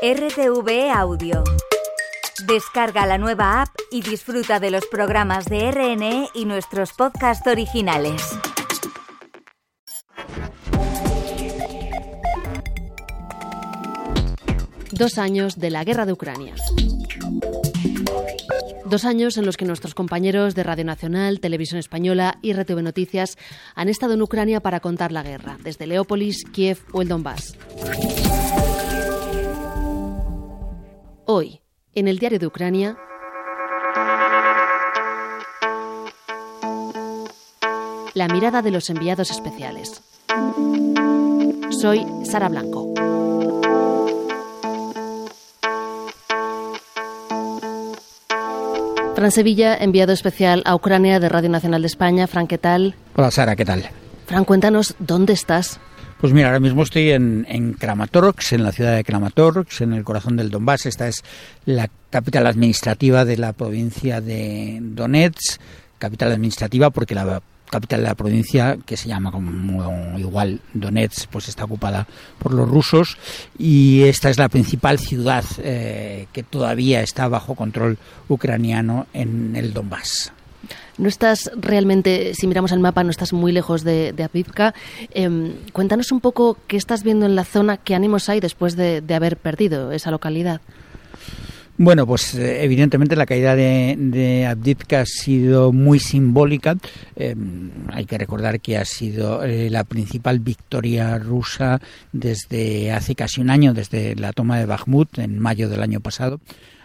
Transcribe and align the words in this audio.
RTV 0.00 0.92
Audio. 0.94 1.42
Descarga 2.46 3.04
la 3.04 3.18
nueva 3.18 3.62
app 3.62 3.70
y 3.90 4.00
disfruta 4.00 4.60
de 4.60 4.70
los 4.70 4.86
programas 4.86 5.46
de 5.46 5.72
RNE 5.72 6.28
y 6.34 6.44
nuestros 6.44 6.92
podcasts 6.92 7.44
originales. 7.48 8.22
Dos 14.92 15.18
años 15.18 15.58
de 15.58 15.70
la 15.70 15.82
guerra 15.82 16.06
de 16.06 16.12
Ucrania. 16.12 16.54
Dos 18.84 19.04
años 19.04 19.36
en 19.36 19.46
los 19.46 19.56
que 19.56 19.64
nuestros 19.64 19.96
compañeros 19.96 20.54
de 20.54 20.62
Radio 20.62 20.84
Nacional, 20.84 21.40
Televisión 21.40 21.80
Española 21.80 22.38
y 22.40 22.52
RTV 22.52 22.82
Noticias 22.84 23.36
han 23.74 23.88
estado 23.88 24.14
en 24.14 24.22
Ucrania 24.22 24.60
para 24.60 24.78
contar 24.78 25.10
la 25.10 25.24
guerra, 25.24 25.58
desde 25.64 25.88
Leópolis, 25.88 26.44
Kiev 26.44 26.78
o 26.92 27.02
el 27.02 27.08
Donbass. 27.08 27.58
Hoy, 31.30 31.60
en 31.94 32.08
el 32.08 32.18
diario 32.18 32.38
de 32.38 32.46
Ucrania, 32.46 32.96
la 38.14 38.28
mirada 38.28 38.62
de 38.62 38.70
los 38.70 38.88
enviados 38.88 39.30
especiales. 39.30 40.02
Soy 41.68 42.06
Sara 42.24 42.48
Blanco. 42.48 42.94
Fran 49.14 49.30
Sevilla, 49.30 49.76
enviado 49.76 50.14
especial 50.14 50.62
a 50.64 50.74
Ucrania 50.74 51.20
de 51.20 51.28
Radio 51.28 51.50
Nacional 51.50 51.82
de 51.82 51.88
España. 51.88 52.26
Fran, 52.26 52.46
¿qué 52.46 52.56
tal? 52.56 52.94
Hola 53.16 53.30
Sara, 53.30 53.54
¿qué 53.54 53.66
tal? 53.66 53.84
Fran, 54.24 54.46
cuéntanos, 54.46 54.94
¿dónde 54.98 55.34
estás? 55.34 55.78
Pues 56.20 56.32
mira, 56.32 56.48
ahora 56.48 56.58
mismo 56.58 56.82
estoy 56.82 57.10
en, 57.12 57.46
en, 57.48 57.74
Kramatorsk, 57.74 58.52
en 58.52 58.64
la 58.64 58.72
ciudad 58.72 58.96
de 58.96 59.04
Kramatorsk, 59.04 59.82
en 59.82 59.92
el 59.92 60.02
corazón 60.02 60.36
del 60.36 60.50
Donbass. 60.50 60.86
Esta 60.86 61.06
es 61.06 61.22
la 61.64 61.88
capital 62.10 62.48
administrativa 62.48 63.24
de 63.24 63.36
la 63.36 63.52
provincia 63.52 64.20
de 64.20 64.78
Donetsk, 64.80 65.60
capital 65.98 66.32
administrativa 66.32 66.90
porque 66.90 67.14
la 67.14 67.40
capital 67.70 68.00
de 68.00 68.08
la 68.08 68.14
provincia, 68.14 68.78
que 68.84 68.96
se 68.96 69.08
llama 69.08 69.30
como 69.30 70.18
igual 70.18 70.60
Donetsk, 70.74 71.28
pues 71.30 71.48
está 71.48 71.64
ocupada 71.64 72.06
por 72.38 72.52
los 72.52 72.68
rusos 72.68 73.16
y 73.58 74.02
esta 74.02 74.30
es 74.30 74.38
la 74.38 74.48
principal 74.48 74.98
ciudad 74.98 75.44
eh, 75.58 76.26
que 76.32 76.42
todavía 76.42 77.02
está 77.02 77.28
bajo 77.28 77.54
control 77.54 77.98
ucraniano 78.28 79.06
en 79.12 79.54
el 79.54 79.72
Donbass. 79.72 80.32
No 80.98 81.08
estás 81.08 81.50
realmente, 81.56 82.34
si 82.34 82.46
miramos 82.46 82.72
el 82.72 82.80
mapa, 82.80 83.04
no 83.04 83.10
estás 83.10 83.32
muy 83.32 83.52
lejos 83.52 83.84
de, 83.84 84.12
de. 84.12 84.28
Eh, 85.12 85.52
cuéntanos 85.72 86.12
un 86.12 86.20
poco 86.20 86.56
qué 86.66 86.76
estás 86.76 87.02
viendo 87.02 87.26
en 87.26 87.36
la 87.36 87.44
zona, 87.44 87.76
qué 87.76 87.94
ánimos 87.94 88.28
hay 88.28 88.40
después 88.40 88.76
de, 88.76 89.02
haber 89.14 89.36
perdido 89.36 89.92
esa 89.92 90.10
localidad. 90.10 90.60
Bueno, 91.80 92.06
pues 92.08 92.34
eh, 92.34 92.64
evidentemente 92.64 93.14
la 93.14 93.24
caída 93.24 93.54
de, 93.54 93.94
de 93.96 94.46
ha 94.96 95.06
sido 95.06 95.72
muy 95.72 96.00
simbólica. 96.00 96.76
Eh, 97.14 97.36
hay 97.92 98.04
que 98.04 98.18
recordar 98.18 98.60
que 98.60 98.76
ha 98.76 98.84
sido 98.84 99.44
eh, 99.44 99.70
la 99.70 99.84
principal 99.84 100.40
victoria 100.40 101.16
rusa 101.18 101.80
desde 102.12 102.90
hace 102.90 103.14
casi 103.14 103.40
un 103.40 103.50
año, 103.50 103.74
desde 103.74 104.16
la 104.16 104.32
toma 104.32 104.58
de 104.58 104.66
Bakhmut 104.66 105.18
en 105.20 105.38
mayo 105.38 105.68
del 105.68 105.82
año 105.82 106.00
pasado 106.00 106.40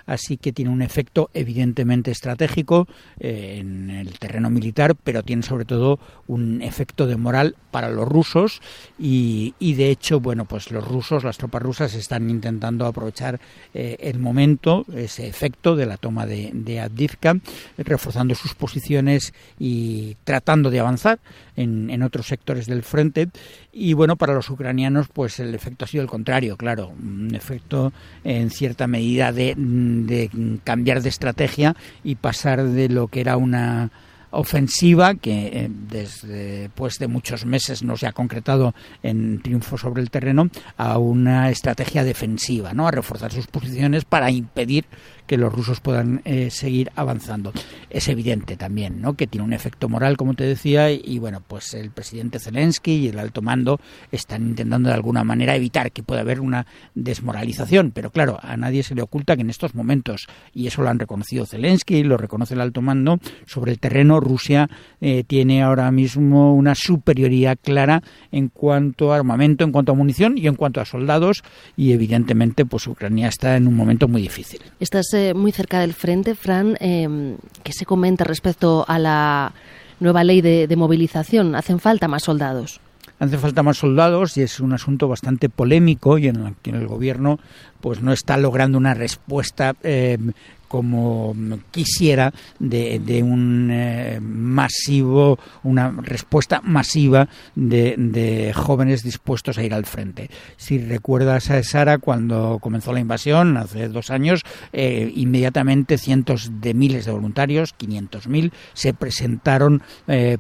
así 0.05 0.37
que 0.37 0.51
tiene 0.51 0.71
un 0.71 0.81
efecto 0.81 1.29
evidentemente 1.33 2.11
estratégico 2.11 2.87
eh, 3.19 3.57
en 3.59 3.89
el 3.89 4.19
terreno 4.19 4.49
militar, 4.49 4.95
pero 4.95 5.23
tiene 5.23 5.43
sobre 5.43 5.65
todo 5.65 5.99
un 6.27 6.61
efecto 6.61 7.07
de 7.07 7.15
moral 7.15 7.55
para 7.71 7.89
los 7.89 8.07
rusos. 8.07 8.61
Y, 8.99 9.55
y 9.59 9.73
de 9.73 9.89
hecho, 9.89 10.19
bueno, 10.19 10.45
pues 10.45 10.71
los 10.71 10.87
rusos, 10.87 11.23
las 11.23 11.37
tropas 11.37 11.61
rusas 11.61 11.93
están 11.95 12.29
intentando 12.29 12.85
aprovechar 12.85 13.39
eh, 13.73 13.97
el 13.99 14.19
momento, 14.19 14.85
ese 14.95 15.27
efecto 15.27 15.75
de 15.75 15.85
la 15.85 15.97
toma 15.97 16.25
de, 16.25 16.51
de 16.53 16.83
reforzando 17.77 18.35
sus 18.35 18.53
posiciones 18.53 19.33
y 19.59 20.15
tratando 20.23 20.69
de 20.69 20.80
avanzar 20.80 21.19
en, 21.55 22.03
otros 22.03 22.27
sectores 22.27 22.65
del 22.65 22.83
frente 22.83 23.30
y 23.71 23.93
bueno, 23.93 24.15
para 24.15 24.33
los 24.33 24.49
ucranianos 24.49 25.08
pues 25.11 25.39
el 25.39 25.55
efecto 25.55 25.86
ha 25.86 25.87
sido 25.87 26.03
el 26.03 26.09
contrario, 26.09 26.58
claro, 26.58 26.89
un 26.89 27.33
efecto 27.33 27.93
en 28.23 28.49
cierta 28.49 28.87
medida 28.87 29.31
de 29.31 29.55
de 29.55 30.30
cambiar 30.63 31.02
de 31.02 31.09
estrategia 31.09 31.75
y 32.03 32.15
pasar 32.15 32.63
de 32.63 32.89
lo 32.89 33.08
que 33.08 33.21
era 33.21 33.37
una 33.37 33.92
ofensiva 34.33 35.15
que 35.15 35.47
eh, 35.47 35.69
desde 35.69 36.69
pues 36.75 36.97
de 36.99 37.08
muchos 37.08 37.45
meses 37.45 37.83
no 37.83 37.95
se 37.95 38.08
ha 38.08 38.11
concretado 38.11 38.73
en 39.02 39.42
triunfo 39.42 39.77
sobre 39.77 40.02
el 40.02 40.09
terreno 40.09 40.49
a 40.77 40.97
una 40.97 41.49
estrategia 41.49 42.03
defensiva, 42.03 42.73
¿no? 42.73 42.87
A 42.87 42.92
reforzar 42.92 43.31
sus 43.31 43.47
posiciones 43.47 44.05
para 44.05 44.31
impedir 44.31 44.86
que 45.28 45.38
los 45.38 45.54
rusos 45.54 45.80
puedan 45.80 46.22
eh, 46.26 46.50
seguir 46.50 46.92
avanzando. 46.95 47.54
Es 47.89 48.08
evidente 48.08 48.58
también, 48.58 49.02
¿no? 49.02 49.16
Que 49.16 49.28
tiene 49.28 49.45
un 49.45 49.54
efecto 49.54 49.89
moral, 49.89 50.17
como 50.17 50.34
te 50.34 50.44
decía, 50.44 50.92
y, 50.92 51.20
bueno, 51.20 51.42
pues 51.45 51.73
el 51.73 51.92
presidente 51.92 52.39
Zelensky 52.39 52.94
y 52.94 53.08
el 53.08 53.20
alto 53.20 53.42
mando 53.42 53.80
están 54.11 54.48
intentando 54.48 54.89
de 54.89 54.95
alguna 54.95 55.23
manera 55.23 55.56
evitar 55.56 55.92
que 55.92 56.04
pueda 56.04 56.22
haber 56.22 56.39
una 56.39 56.66
desmoralización, 56.95 57.92
pero 57.92 58.11
claro, 58.11 58.39
a 58.42 58.58
nadie 58.58 58.84
se 58.84 58.95
le 58.95 59.02
oculta 59.02 59.36
que 59.36 59.42
en 59.42 59.50
estos 59.50 59.76
momentos, 59.76 60.28
y 60.54 60.67
eso 60.67 60.82
lo 60.82 60.89
han 60.89 61.00
reconocido 61.00 61.45
Zelensky 61.45 61.98
y 61.98 62.04
lo 62.04 62.17
reconoce 62.17 62.54
el 62.54 62.61
alto 62.61 62.82
mando, 62.82 63.20
sobre 63.45 63.72
el 63.72 63.80
terreno 63.80 64.20
Rusia 64.20 64.70
eh, 65.02 65.23
tiene 65.26 65.64
ahora 65.64 65.90
mismo 65.92 66.54
una 66.55 66.76
superioridad 66.76 67.58
clara 67.61 68.02
en 68.32 68.50
cuanto 68.50 69.14
a 69.14 69.17
armamento, 69.17 69.64
en 69.64 69.72
cuanto 69.72 69.92
a 69.92 69.95
munición 69.95 70.38
y 70.38 70.48
en 70.48 70.55
cuanto 70.55 70.82
a 70.82 70.86
soldados, 70.86 71.44
y 71.78 71.94
evidentemente, 71.94 72.66
pues 72.66 72.88
Ucrania 72.88 73.28
está 73.28 73.55
en 73.55 73.67
un 73.67 73.76
momento 73.76 74.08
muy 74.08 74.22
difícil. 74.22 74.61
Eh, 75.13 75.33
muy 75.33 75.51
cerca 75.51 75.79
del 75.79 75.93
frente, 75.93 76.35
Fran. 76.35 76.77
Eh, 76.79 77.37
¿Qué 77.63 77.73
se 77.73 77.85
comenta 77.85 78.23
respecto 78.23 78.85
a 78.87 78.99
la 78.99 79.53
nueva 79.99 80.23
ley 80.23 80.41
de, 80.41 80.73
movilización? 80.75 81.55
¿Hacen 81.55 81.79
falta 81.79 82.07
más 82.07 82.23
soldados? 82.23 82.79
Hace 83.19 83.37
falta 83.37 83.63
más 83.63 83.77
soldados 83.77 84.37
y 84.37 84.41
es 84.41 84.59
un 84.59 84.73
asunto 84.73 85.07
bastante 85.07 85.47
polémico 85.49 86.17
y 86.17 86.27
en 86.27 86.55
el 86.65 86.87
gobierno 86.87 87.39
pues 87.83 88.02
no 88.02 88.14
está 88.14 88.38
logrando 88.38 88.77
una 88.77 88.94
respuesta 88.94 89.76
eh, 89.83 90.17
como 90.70 91.36
quisiera 91.70 92.33
de, 92.58 93.21
un 93.21 93.70
eh, 93.71 94.20
masivo, 94.20 95.38
una 95.61 95.92
respuesta 96.02 96.61
masiva 96.64 97.27
de, 97.54 98.52
jóvenes 98.55 99.04
dispuestos 99.04 99.58
a 99.60 99.64
ir 99.64 99.73
al 99.73 99.86
frente. 99.86 100.32
Si 100.58 100.80
recuerdas 100.80 101.52
a 101.52 101.61
Sara 101.61 101.99
cuando 101.99 102.58
comenzó 102.60 102.92
la 102.92 103.02
invasión 103.02 103.58
hace 103.58 103.88
dos 103.89 104.10
años, 104.10 104.42
eh, 104.72 105.11
inmediatamente 105.14 105.99
cientos 105.99 106.49
de 106.60 106.73
miles 106.73 107.05
de 107.05 107.11
voluntarios, 107.11 107.76
500.000, 107.77 108.52
se 108.73 108.93
presentaron 108.95 109.83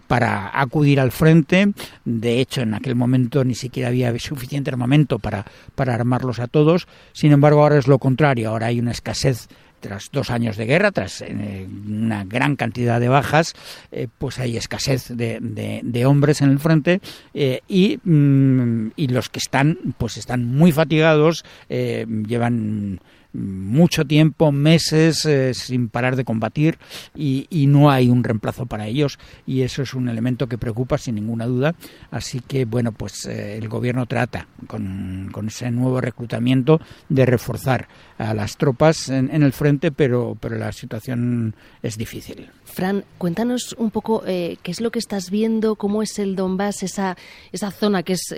para 0.07 0.59
acudir 0.59 0.99
al 0.99 1.11
frente. 1.11 1.73
De 2.05 2.39
hecho, 2.39 2.61
en 2.61 2.73
aquel 2.73 2.95
momento 2.95 3.43
ni 3.43 3.53
siquiera 3.53 3.89
había 3.89 4.17
suficiente 4.17 4.71
armamento 4.71 5.19
para, 5.19 5.45
para 5.75 5.93
armarlos 5.93 6.39
a 6.39 6.47
todos. 6.47 6.87
Sin 7.11 7.32
embargo, 7.33 7.61
ahora 7.61 7.77
es 7.77 7.87
lo 7.87 7.99
contrario. 7.99 8.49
Ahora 8.49 8.67
hay 8.67 8.79
una 8.79 8.91
escasez 8.91 9.47
tras 9.83 10.09
dos 10.11 10.31
años 10.31 10.55
de 10.55 10.65
guerra, 10.65 10.91
tras 10.91 11.21
eh, 11.21 11.67
una 11.85 12.23
gran 12.23 12.55
cantidad 12.55 13.01
de 13.01 13.09
bajas, 13.09 13.53
eh, 13.91 14.07
pues 14.17 14.39
hay 14.39 14.55
escasez 14.55 15.09
de, 15.09 16.05
hombres 16.07 16.41
en 16.41 16.49
el 16.49 16.59
frente 16.59 17.01
eh, 17.33 17.59
y, 17.67 17.99
mm, 18.03 18.91
y, 18.95 19.07
los 19.07 19.27
que 19.27 19.39
están, 19.39 19.77
pues 19.97 20.15
están 20.17 20.45
muy 20.45 20.71
fatigados, 20.71 21.43
llevan 21.69 23.01
mucho 23.33 24.05
tiempo, 24.05 24.51
meses, 24.51 25.25
eh, 25.25 25.53
sin 25.53 25.89
parar 25.89 26.15
de 26.15 26.23
combatir 26.23 26.77
y, 27.15 27.47
y, 27.49 27.67
no 27.67 27.89
hay 27.89 28.09
un 28.09 28.23
reemplazo 28.23 28.67
para 28.67 28.85
ellos 28.85 29.17
y 29.47 29.61
eso 29.61 29.81
es 29.81 29.93
un 29.95 30.07
elemento 30.07 30.47
que 30.47 30.57
preocupa 30.57 30.97
sin 30.97 31.15
ninguna 31.15 31.47
duda. 31.47 31.75
Así 32.11 32.39
que, 32.39 32.65
bueno, 32.65 32.91
pues 32.91 33.25
eh, 33.25 33.57
el 33.57 33.67
gobierno 33.67 34.05
trata 34.05 34.47
con, 34.67 35.29
con, 35.31 35.47
ese 35.47 35.71
nuevo 35.71 35.99
reclutamiento 35.99 36.79
de 37.09 37.25
reforzar 37.25 37.87
a 38.19 38.33
las 38.33 38.57
tropas 38.57 39.09
en, 39.09 39.31
el 39.31 39.51
frente, 39.51 39.91
pero, 39.91 40.37
pero 40.39 40.57
la 40.57 40.71
situación 40.71 41.55
es 41.81 41.97
difícil. 41.97 42.49
Fran, 42.65 43.03
cuéntanos 43.17 43.75
un 43.77 43.89
poco 43.89 44.23
eh, 44.25 44.57
qué 44.61 44.71
es 44.71 44.79
lo 44.79 44.91
que 44.91 44.99
estás 44.99 45.29
viendo, 45.29 45.75
cómo 45.75 46.03
es 46.03 46.19
el 46.19 46.35
Donbass, 46.35 46.83
esa, 46.83 47.17
esa 47.51 47.71
zona 47.71 48.03
que 48.03 48.13
es 48.13 48.33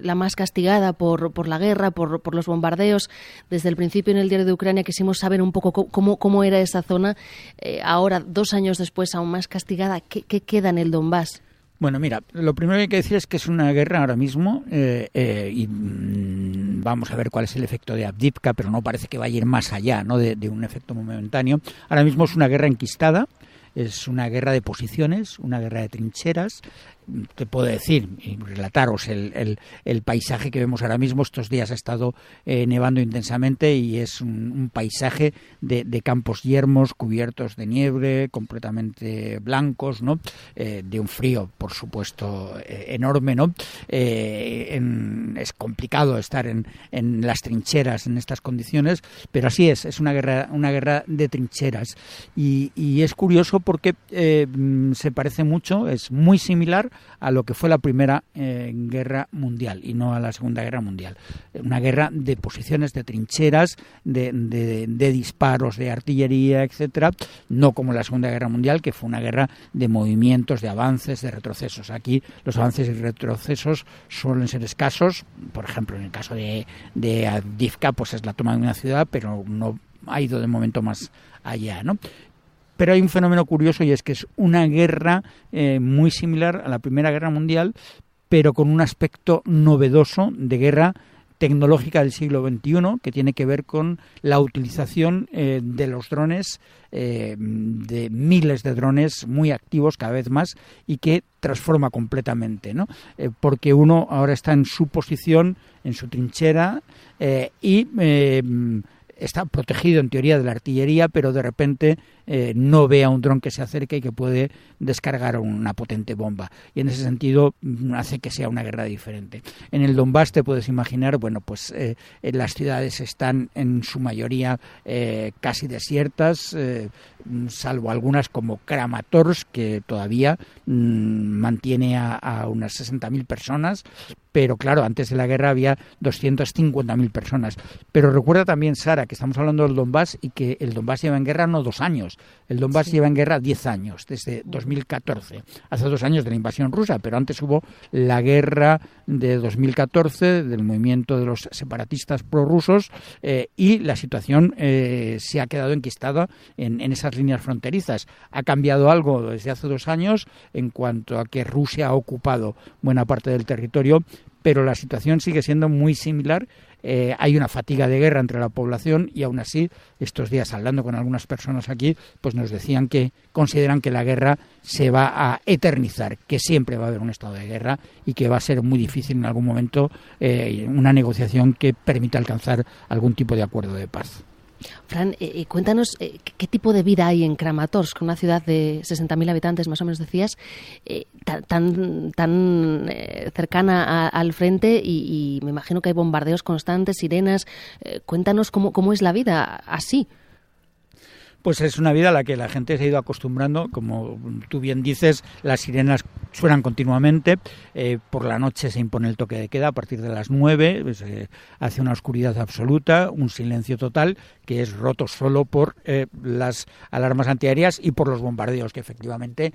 la 0.00 0.14
más 0.14 0.36
castigada 0.36 0.94
por, 0.94 1.32
por 1.32 1.48
la 1.48 1.58
guerra, 1.58 1.90
por, 1.90 2.20
por, 2.20 2.34
los 2.34 2.46
bombardeos. 2.46 3.10
Desde 3.50 3.68
el 3.68 3.76
principio 3.76 4.12
en 4.12 4.21
el 4.22 4.28
diario 4.28 4.46
de 4.46 4.52
Ucrania 4.52 4.82
quisimos 4.84 5.18
saber 5.18 5.42
un 5.42 5.52
poco 5.52 5.72
cómo, 5.72 6.16
cómo 6.16 6.44
era 6.44 6.60
esa 6.60 6.82
zona. 6.82 7.16
Eh, 7.58 7.80
ahora, 7.84 8.20
dos 8.20 8.54
años 8.54 8.78
después, 8.78 9.14
aún 9.14 9.30
más 9.30 9.48
castigada, 9.48 10.00
¿qué, 10.00 10.22
qué 10.22 10.40
queda 10.40 10.70
en 10.70 10.78
el 10.78 10.90
Donbass? 10.90 11.42
Bueno, 11.78 11.98
mira, 11.98 12.22
lo 12.32 12.54
primero 12.54 12.76
que 12.78 12.82
hay 12.82 12.88
que 12.88 12.96
decir 12.96 13.16
es 13.16 13.26
que 13.26 13.36
es 13.36 13.48
una 13.48 13.72
guerra 13.72 13.98
ahora 13.98 14.14
mismo 14.14 14.62
eh, 14.70 15.08
eh, 15.14 15.52
y 15.52 15.66
mmm, 15.66 16.80
vamos 16.80 17.10
a 17.10 17.16
ver 17.16 17.28
cuál 17.28 17.46
es 17.46 17.56
el 17.56 17.64
efecto 17.64 17.96
de 17.96 18.06
Abdivka, 18.06 18.52
pero 18.52 18.70
no 18.70 18.82
parece 18.82 19.08
que 19.08 19.18
vaya 19.18 19.34
a 19.34 19.38
ir 19.38 19.46
más 19.46 19.72
allá 19.72 20.04
¿no? 20.04 20.16
de, 20.16 20.36
de 20.36 20.48
un 20.48 20.62
efecto 20.62 20.94
momentáneo. 20.94 21.60
Ahora 21.88 22.04
mismo 22.04 22.24
es 22.24 22.36
una 22.36 22.46
guerra 22.46 22.68
enquistada, 22.68 23.26
es 23.74 24.06
una 24.06 24.28
guerra 24.28 24.52
de 24.52 24.62
posiciones, 24.62 25.40
una 25.40 25.58
guerra 25.58 25.80
de 25.80 25.88
trincheras, 25.88 26.62
te 27.34 27.46
puedo 27.46 27.66
decir 27.66 28.08
y 28.18 28.36
relataros 28.36 29.08
el, 29.08 29.58
el, 29.84 30.02
paisaje 30.02 30.50
que 30.50 30.60
vemos 30.60 30.82
ahora 30.82 30.98
mismo. 30.98 31.22
Estos 31.22 31.48
días 31.48 31.70
ha 31.70 31.74
estado 31.74 32.14
eh, 32.46 32.66
nevando 32.66 33.00
intensamente 33.00 33.74
y 33.74 33.98
es 33.98 34.20
un, 34.20 34.70
paisaje 34.72 35.34
de, 35.60 36.02
campos 36.02 36.42
yermos 36.42 36.94
cubiertos 36.94 37.56
de 37.56 37.66
nieve, 37.66 38.28
completamente 38.30 39.38
blancos, 39.38 40.02
¿no? 40.02 40.18
Eh, 40.56 40.82
de 40.84 41.00
un 41.00 41.08
frío, 41.08 41.50
por 41.58 41.72
supuesto, 41.72 42.58
eh, 42.66 42.86
enorme, 42.88 43.34
¿no? 43.34 43.54
es 43.88 45.52
complicado 45.52 46.18
estar 46.18 46.46
en, 46.46 46.66
en 46.90 47.20
las 47.26 47.40
trincheras 47.40 48.06
en 48.06 48.18
estas 48.18 48.40
condiciones, 48.40 49.02
pero 49.30 49.48
así 49.48 49.70
es, 49.70 49.84
es 49.84 50.00
una 50.00 50.12
guerra, 50.12 50.48
una 50.50 50.70
guerra 50.70 51.04
de 51.06 51.28
trincheras. 51.28 51.96
Y, 52.36 52.72
y 52.74 53.02
es 53.02 53.14
curioso 53.14 53.60
porque 53.60 53.94
se 54.08 55.12
parece 55.12 55.44
mucho, 55.44 55.88
es 55.88 56.10
muy 56.10 56.38
similar 56.38 56.91
a 57.20 57.30
lo 57.30 57.44
que 57.44 57.54
fue 57.54 57.68
la 57.68 57.78
Primera 57.78 58.24
eh, 58.34 58.72
Guerra 58.74 59.28
Mundial 59.32 59.80
y 59.82 59.94
no 59.94 60.14
a 60.14 60.20
la 60.20 60.32
Segunda 60.32 60.62
Guerra 60.62 60.80
Mundial. 60.80 61.16
Una 61.54 61.80
guerra 61.80 62.10
de 62.12 62.36
posiciones, 62.36 62.92
de 62.92 63.04
trincheras, 63.04 63.76
de, 64.04 64.32
de, 64.32 65.12
disparos 65.12 65.76
de 65.76 65.90
artillería, 65.90 66.64
etcétera, 66.64 67.10
no 67.48 67.72
como 67.72 67.92
la 67.92 68.04
Segunda 68.04 68.30
Guerra 68.30 68.48
Mundial, 68.48 68.82
que 68.82 68.92
fue 68.92 69.08
una 69.08 69.20
guerra 69.20 69.48
de 69.72 69.88
movimientos, 69.88 70.60
de 70.60 70.68
avances, 70.68 71.20
de 71.20 71.30
retrocesos. 71.30 71.90
Aquí 71.90 72.22
los 72.44 72.56
avances 72.56 72.88
y 72.88 72.92
retrocesos 72.92 73.86
suelen 74.08 74.48
ser 74.48 74.62
escasos, 74.64 75.24
por 75.52 75.64
ejemplo, 75.64 75.96
en 75.96 76.04
el 76.04 76.10
caso 76.10 76.34
de, 76.34 76.66
de 76.94 77.26
Adivka, 77.26 77.92
pues 77.92 78.14
es 78.14 78.26
la 78.26 78.32
toma 78.32 78.52
de 78.52 78.62
una 78.62 78.74
ciudad, 78.74 79.06
pero 79.10 79.44
no 79.46 79.78
ha 80.06 80.20
ido 80.20 80.40
de 80.40 80.46
momento 80.46 80.82
más 80.82 81.10
allá, 81.44 81.82
¿no? 81.82 81.98
Pero 82.76 82.92
hay 82.92 83.00
un 83.00 83.08
fenómeno 83.08 83.44
curioso 83.44 83.84
y 83.84 83.92
es 83.92 84.02
que 84.02 84.12
es 84.12 84.26
una 84.36 84.66
guerra 84.66 85.22
eh, 85.52 85.78
muy 85.80 86.10
similar 86.10 86.62
a 86.64 86.68
la 86.68 86.78
Primera 86.78 87.10
Guerra 87.10 87.30
Mundial, 87.30 87.74
pero 88.28 88.52
con 88.52 88.70
un 88.70 88.80
aspecto 88.80 89.42
novedoso 89.44 90.30
de 90.32 90.58
guerra 90.58 90.94
tecnológica 91.38 92.00
del 92.00 92.12
siglo 92.12 92.48
XXI 92.48 93.00
que 93.02 93.10
tiene 93.10 93.32
que 93.32 93.44
ver 93.44 93.64
con 93.64 93.98
la 94.22 94.38
utilización 94.38 95.28
eh, 95.32 95.60
de 95.62 95.86
los 95.88 96.08
drones, 96.08 96.60
eh, 96.92 97.34
de 97.36 98.10
miles 98.10 98.62
de 98.62 98.74
drones 98.74 99.26
muy 99.26 99.50
activos 99.50 99.96
cada 99.96 100.12
vez 100.12 100.30
más 100.30 100.54
y 100.86 100.98
que 100.98 101.24
transforma 101.40 101.90
completamente, 101.90 102.74
¿no? 102.74 102.86
porque 103.40 103.74
uno 103.74 104.06
ahora 104.08 104.32
está 104.32 104.52
en 104.52 104.64
su 104.64 104.86
posición, 104.86 105.56
en 105.82 105.94
su 105.94 106.06
trinchera 106.06 106.80
y 107.60 107.88
está 109.16 109.44
protegido 109.44 110.00
en 110.00 110.08
teoría 110.08 110.38
de 110.38 110.44
la 110.44 110.52
artillería, 110.52 111.08
pero 111.08 111.32
de 111.32 111.42
repente 111.42 111.98
eh, 112.26 112.52
no 112.54 112.88
ve 112.88 113.04
a 113.04 113.08
un 113.08 113.20
dron 113.20 113.40
que 113.40 113.50
se 113.50 113.62
acerque 113.62 113.96
y 113.96 114.00
que 114.00 114.12
puede 114.12 114.50
descargar 114.78 115.38
una 115.38 115.74
potente 115.74 116.14
bomba. 116.14 116.50
Y 116.74 116.80
en 116.80 116.88
ese 116.88 117.02
sentido 117.02 117.54
mm, 117.60 117.94
hace 117.94 118.18
que 118.18 118.30
sea 118.30 118.48
una 118.48 118.62
guerra 118.62 118.84
diferente. 118.84 119.42
En 119.70 119.82
el 119.82 119.96
Donbass 119.96 120.32
te 120.32 120.44
puedes 120.44 120.68
imaginar, 120.68 121.18
bueno, 121.18 121.40
pues 121.40 121.72
eh, 121.76 121.96
las 122.22 122.54
ciudades 122.54 123.00
están 123.00 123.50
en 123.54 123.82
su 123.82 124.00
mayoría 124.00 124.58
eh, 124.84 125.32
casi 125.40 125.66
desiertas, 125.66 126.56
mm, 127.24 127.48
salvo 127.48 127.90
algunas 127.90 128.28
como 128.28 128.58
Kramatorsk, 128.58 129.48
que 129.52 129.82
todavía 129.84 130.38
mm, 130.66 130.72
mantiene 130.72 131.96
a, 131.96 132.14
a 132.14 132.48
unas 132.48 132.72
60.000 132.80 133.26
personas, 133.26 133.84
pero 134.32 134.56
claro, 134.56 134.82
antes 134.82 135.10
de 135.10 135.16
la 135.16 135.26
guerra 135.26 135.50
había 135.50 135.78
250.000 136.00 137.12
personas. 137.12 137.56
Pero 137.92 138.10
recuerda 138.10 138.44
también, 138.44 138.74
Sara, 138.74 139.06
que 139.06 139.14
estamos 139.14 139.38
hablando 139.38 139.62
del 139.62 139.76
Donbass 139.76 140.18
y 140.20 140.30
que 140.30 140.56
el 140.60 140.74
Donbass 140.74 141.02
lleva 141.02 141.16
en 141.16 141.24
guerra 141.24 141.46
no 141.46 141.62
dos 141.62 141.80
años, 141.80 142.18
el 142.48 142.58
Donbass 142.58 142.90
lleva 142.90 143.06
en 143.06 143.14
guerra 143.14 143.38
10 143.38 143.66
años, 143.66 144.06
desde 144.08 144.42
2014, 144.44 145.44
hace 145.70 145.84
dos 145.84 146.02
años 146.02 146.24
de 146.24 146.30
la 146.30 146.36
invasión 146.36 146.72
rusa, 146.72 146.98
pero 146.98 147.16
antes 147.16 147.40
hubo 147.42 147.62
la 147.90 148.20
guerra 148.22 148.80
de 149.06 149.36
2014 149.36 150.44
del 150.44 150.62
movimiento 150.62 151.18
de 151.18 151.26
los 151.26 151.48
separatistas 151.52 152.22
prorrusos 152.22 152.90
eh, 153.22 153.48
y 153.56 153.78
la 153.78 153.96
situación 153.96 154.54
eh, 154.56 155.18
se 155.20 155.40
ha 155.40 155.46
quedado 155.46 155.72
enquistada 155.72 156.28
en, 156.56 156.80
en 156.80 156.92
esas 156.92 157.16
líneas 157.16 157.42
fronterizas. 157.42 158.06
Ha 158.30 158.42
cambiado 158.42 158.90
algo 158.90 159.22
desde 159.30 159.50
hace 159.50 159.68
dos 159.68 159.88
años 159.88 160.26
en 160.52 160.70
cuanto 160.70 161.18
a 161.18 161.24
que 161.24 161.44
Rusia 161.44 161.88
ha 161.88 161.94
ocupado 161.94 162.56
buena 162.80 163.04
parte 163.04 163.30
del 163.30 163.46
territorio, 163.46 164.02
pero 164.42 164.64
la 164.64 164.74
situación 164.74 165.20
sigue 165.20 165.42
siendo 165.42 165.68
muy 165.68 165.94
similar 165.94 166.48
eh, 166.82 167.14
hay 167.18 167.36
una 167.36 167.48
fatiga 167.48 167.86
de 167.86 167.98
guerra 167.98 168.20
entre 168.20 168.40
la 168.40 168.48
población 168.48 169.10
y 169.14 169.22
aún 169.22 169.38
así, 169.38 169.70
estos 170.00 170.30
días 170.30 170.52
hablando 170.52 170.82
con 170.82 170.94
algunas 170.94 171.26
personas 171.26 171.68
aquí, 171.68 171.96
pues 172.20 172.34
nos 172.34 172.50
decían 172.50 172.88
que 172.88 173.12
consideran 173.32 173.80
que 173.80 173.90
la 173.90 174.04
guerra 174.04 174.38
se 174.62 174.90
va 174.90 175.12
a 175.14 175.40
eternizar, 175.46 176.18
que 176.18 176.38
siempre 176.38 176.76
va 176.76 176.86
a 176.86 176.88
haber 176.88 177.00
un 177.00 177.10
estado 177.10 177.34
de 177.34 177.46
guerra 177.46 177.78
y 178.04 178.14
que 178.14 178.28
va 178.28 178.36
a 178.36 178.40
ser 178.40 178.62
muy 178.62 178.78
difícil 178.78 179.16
en 179.16 179.26
algún 179.26 179.44
momento 179.44 179.90
eh, 180.18 180.66
una 180.68 180.92
negociación 180.92 181.54
que 181.54 181.72
permita 181.72 182.18
alcanzar 182.18 182.64
algún 182.88 183.14
tipo 183.14 183.36
de 183.36 183.42
acuerdo 183.42 183.74
de 183.74 183.88
paz. 183.88 184.24
Fran, 184.86 185.12
eh, 185.12 185.32
eh, 185.34 185.46
cuéntanos 185.46 185.96
eh, 186.00 186.18
qué 186.36 186.46
tipo 186.46 186.72
de 186.72 186.82
vida 186.82 187.06
hay 187.06 187.24
en 187.24 187.36
Kramatorsk, 187.36 188.02
una 188.02 188.16
ciudad 188.16 188.44
de 188.44 188.80
60.000 188.82 189.30
habitantes, 189.30 189.68
más 189.68 189.80
o 189.80 189.84
menos 189.84 189.98
decías, 189.98 190.36
tan, 191.46 192.12
tan 192.12 192.90
cercana 193.34 194.08
al 194.08 194.32
frente 194.32 194.80
y, 194.82 195.40
me 195.42 195.50
imagino 195.50 195.80
que 195.80 195.90
hay 195.90 195.94
bombardeos 195.94 196.42
constantes, 196.42 196.96
sirenas. 196.98 197.46
cuéntanos 198.06 198.50
cómo, 198.50 198.72
cómo 198.72 198.92
es 198.92 199.02
la 199.02 199.12
vida 199.12 199.62
así. 199.66 200.08
Pues 201.42 201.60
es 201.60 201.78
una 201.78 201.92
vida 201.92 202.10
a 202.10 202.12
la 202.12 202.24
que 202.24 202.36
la 202.36 202.48
gente 202.48 202.78
se 202.78 202.84
ha 202.84 202.86
ido 202.86 202.98
acostumbrando, 202.98 203.68
como 203.70 204.18
tú 204.48 204.60
bien 204.60 204.82
dices, 204.82 205.24
las 205.42 205.60
sirenas 205.60 206.04
suenan 206.32 206.62
continuamente, 206.62 207.38
eh, 207.74 207.98
por 208.10 208.24
la 208.24 208.38
noche 208.38 208.70
se 208.70 208.80
impone 208.80 209.08
el 209.08 209.16
toque 209.16 209.36
de 209.36 209.48
queda 209.48 209.68
a 209.68 209.72
partir 209.72 210.00
de 210.00 210.08
las 210.08 210.30
nueve, 210.30 210.80
pues, 210.82 211.02
eh, 211.02 211.28
hace 211.58 211.80
una 211.80 211.92
oscuridad 211.92 212.38
absoluta, 212.38 213.10
un 213.10 213.28
silencio 213.28 213.76
total 213.76 214.16
que 214.46 214.60
es 214.60 214.72
roto 214.72 215.06
solo 215.06 215.44
por 215.44 215.76
eh, 215.84 216.06
las 216.22 216.66
alarmas 216.90 217.28
antiaéreas 217.28 217.80
y 217.82 217.92
por 217.92 218.08
los 218.08 218.20
bombardeos 218.20 218.72
que 218.72 218.80
efectivamente 218.80 219.52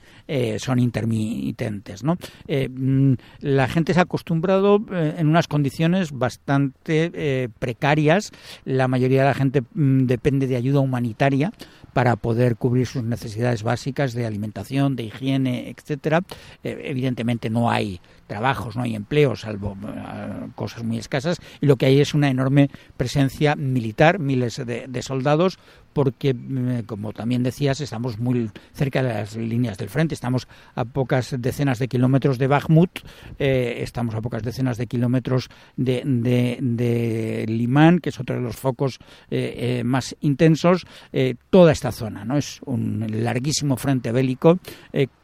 son 0.59 0.79
intermitentes. 0.79 2.03
¿no? 2.03 2.17
Mm, 2.47 3.13
la 3.39 3.67
gente 3.67 3.93
se 3.93 3.99
ha 3.99 4.03
acostumbrado 4.03 4.79
en 4.91 5.27
unas 5.27 5.47
condiciones 5.47 6.11
bastante 6.11 7.49
precarias, 7.59 8.31
la 8.65 8.87
mayoría 8.87 9.21
de 9.21 9.27
la 9.27 9.33
gente 9.33 9.61
mm, 9.61 10.05
depende 10.05 10.47
de 10.47 10.55
ayuda 10.55 10.79
humanitaria, 10.79 11.51
para 11.93 12.15
poder 12.15 12.55
cubrir 12.55 12.87
sus 12.87 13.03
necesidades 13.03 13.63
básicas 13.63 14.13
de 14.13 14.25
alimentación, 14.25 14.95
de 14.95 15.03
higiene, 15.03 15.69
etcétera. 15.69 16.21
Eh, 16.63 16.81
evidentemente 16.85 17.49
no 17.49 17.69
hay 17.69 17.99
trabajos, 18.27 18.75
no 18.75 18.83
hay 18.83 18.95
empleos, 18.95 19.41
salvo 19.41 19.77
eh, 19.83 20.47
cosas 20.55 20.83
muy 20.83 20.97
escasas, 20.97 21.39
y 21.61 21.65
lo 21.65 21.77
que 21.77 21.87
hay 21.87 21.99
es 21.99 22.13
una 22.13 22.29
enorme 22.29 22.69
presencia 22.97 23.55
militar, 23.55 24.19
miles 24.19 24.61
de 24.65 25.01
soldados, 25.01 25.57
porque, 25.97 26.35
mm, 26.35 26.83
como 26.85 27.11
también 27.11 27.41
decías, 27.41 27.81
estamos 27.81 28.19
muy 28.19 28.51
cerca 28.71 29.01
de 29.01 29.15
las 29.15 29.35
líneas 29.35 29.79
del 29.79 29.89
frente, 29.89 30.13
estamos 30.13 30.47
a 30.75 30.85
pocas 30.85 31.35
decenas 31.39 31.79
de 31.79 31.87
kilómetros 31.87 32.37
de 32.37 32.45
Bakhmut, 32.45 32.99
eh, 33.39 33.79
estamos 33.81 34.13
a 34.13 34.21
pocas 34.21 34.43
decenas 34.43 34.77
de 34.77 34.85
kilómetros 34.85 35.49
de, 35.75 36.03
de, 36.05 37.45
Limán, 37.47 37.97
que 37.97 38.09
es 38.09 38.19
otro 38.19 38.35
de 38.35 38.43
los 38.43 38.55
focos 38.57 38.99
eh, 39.31 39.79
eh, 39.79 39.83
más 39.83 40.15
intensos, 40.21 40.85
toda 41.49 41.71
esta 41.71 41.91
zona, 41.91 42.25
¿no? 42.25 42.37
Es 42.37 42.59
un 42.65 43.03
larguísimo 43.09 43.75
frente 43.75 44.11
bélico 44.11 44.59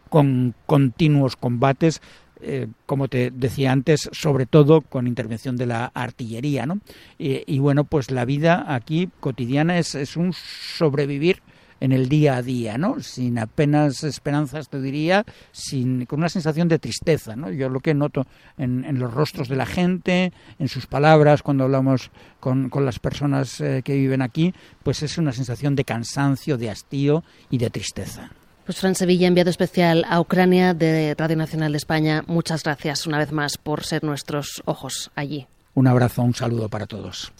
con 0.09 0.55
continuos 0.65 1.35
combates 1.35 2.01
eh, 2.43 2.67
como 2.85 3.07
te 3.07 3.31
decía 3.31 3.71
antes, 3.71 4.09
sobre 4.11 4.45
todo 4.45 4.81
con 4.81 5.07
intervención 5.07 5.55
de 5.55 5.65
la 5.65 5.85
artillería, 5.85 6.65
¿no? 6.65 6.79
Y, 7.17 7.59
bueno, 7.59 7.85
pues 7.85 8.11
la 8.11 8.25
vida 8.25 8.65
aquí 8.67 9.09
cotidiana 9.19 9.77
es, 9.77 9.95
es, 9.95 10.17
un 10.17 10.33
sobrevivir 10.33 11.41
en 11.79 11.91
el 11.91 12.09
día 12.09 12.37
a 12.37 12.41
día, 12.41 12.77
¿no? 12.77 12.99
Sin 13.01 13.39
apenas 13.39 14.03
esperanzas, 14.03 14.69
te 14.69 14.81
diría, 14.81 15.25
sin, 15.51 16.05
con 16.05 16.19
una 16.19 16.29
sensación 16.29 16.67
de 16.67 16.79
tristeza, 16.79 17.35
¿no? 17.35 17.51
Yo 17.51 17.69
lo 17.69 17.79
que 17.79 17.93
noto 17.93 18.25
en, 18.57 18.99
los 18.99 19.13
rostros 19.13 19.47
de 19.47 19.55
la 19.55 19.65
gente, 19.65 20.31
en 20.59 20.67
sus 20.67 20.87
palabras, 20.87 21.43
cuando 21.43 21.65
hablamos 21.65 22.11
con, 22.39 22.69
con 22.69 22.85
las 22.85 22.99
personas 22.99 23.59
eh, 23.61 23.81
que 23.83 23.95
viven 23.95 24.21
aquí, 24.21 24.53
pues 24.83 25.03
es 25.03 25.17
una 25.17 25.31
sensación 25.31 25.75
de 25.75 25.83
cansancio, 25.83 26.57
de 26.57 26.69
hastío 26.69 27.23
y 27.49 27.57
de 27.57 27.69
tristeza. 27.69 28.31
Pues 28.65 28.79
Fran 28.79 28.95
Sevilla, 28.95 29.27
enviado 29.27 29.49
especial 29.49 30.05
a 30.07 30.21
Ucrania 30.21 30.73
de 30.73 31.15
Radio 31.17 31.35
Nacional 31.35 31.73
de 31.73 31.77
España, 31.77 32.23
muchas 32.27 32.63
gracias 32.63 33.05
una 33.05 33.17
vez 33.17 33.33
más 33.33 33.57
por 33.57 33.83
ser 33.83 34.05
nuestros 34.05 34.61
ojos 34.65 35.11
allí. 35.15 35.47
Un 35.73 35.87
abrazo, 35.87 36.21
un 36.21 36.33
saludo 36.33 36.69
para 36.69 36.85
todos. 36.85 37.33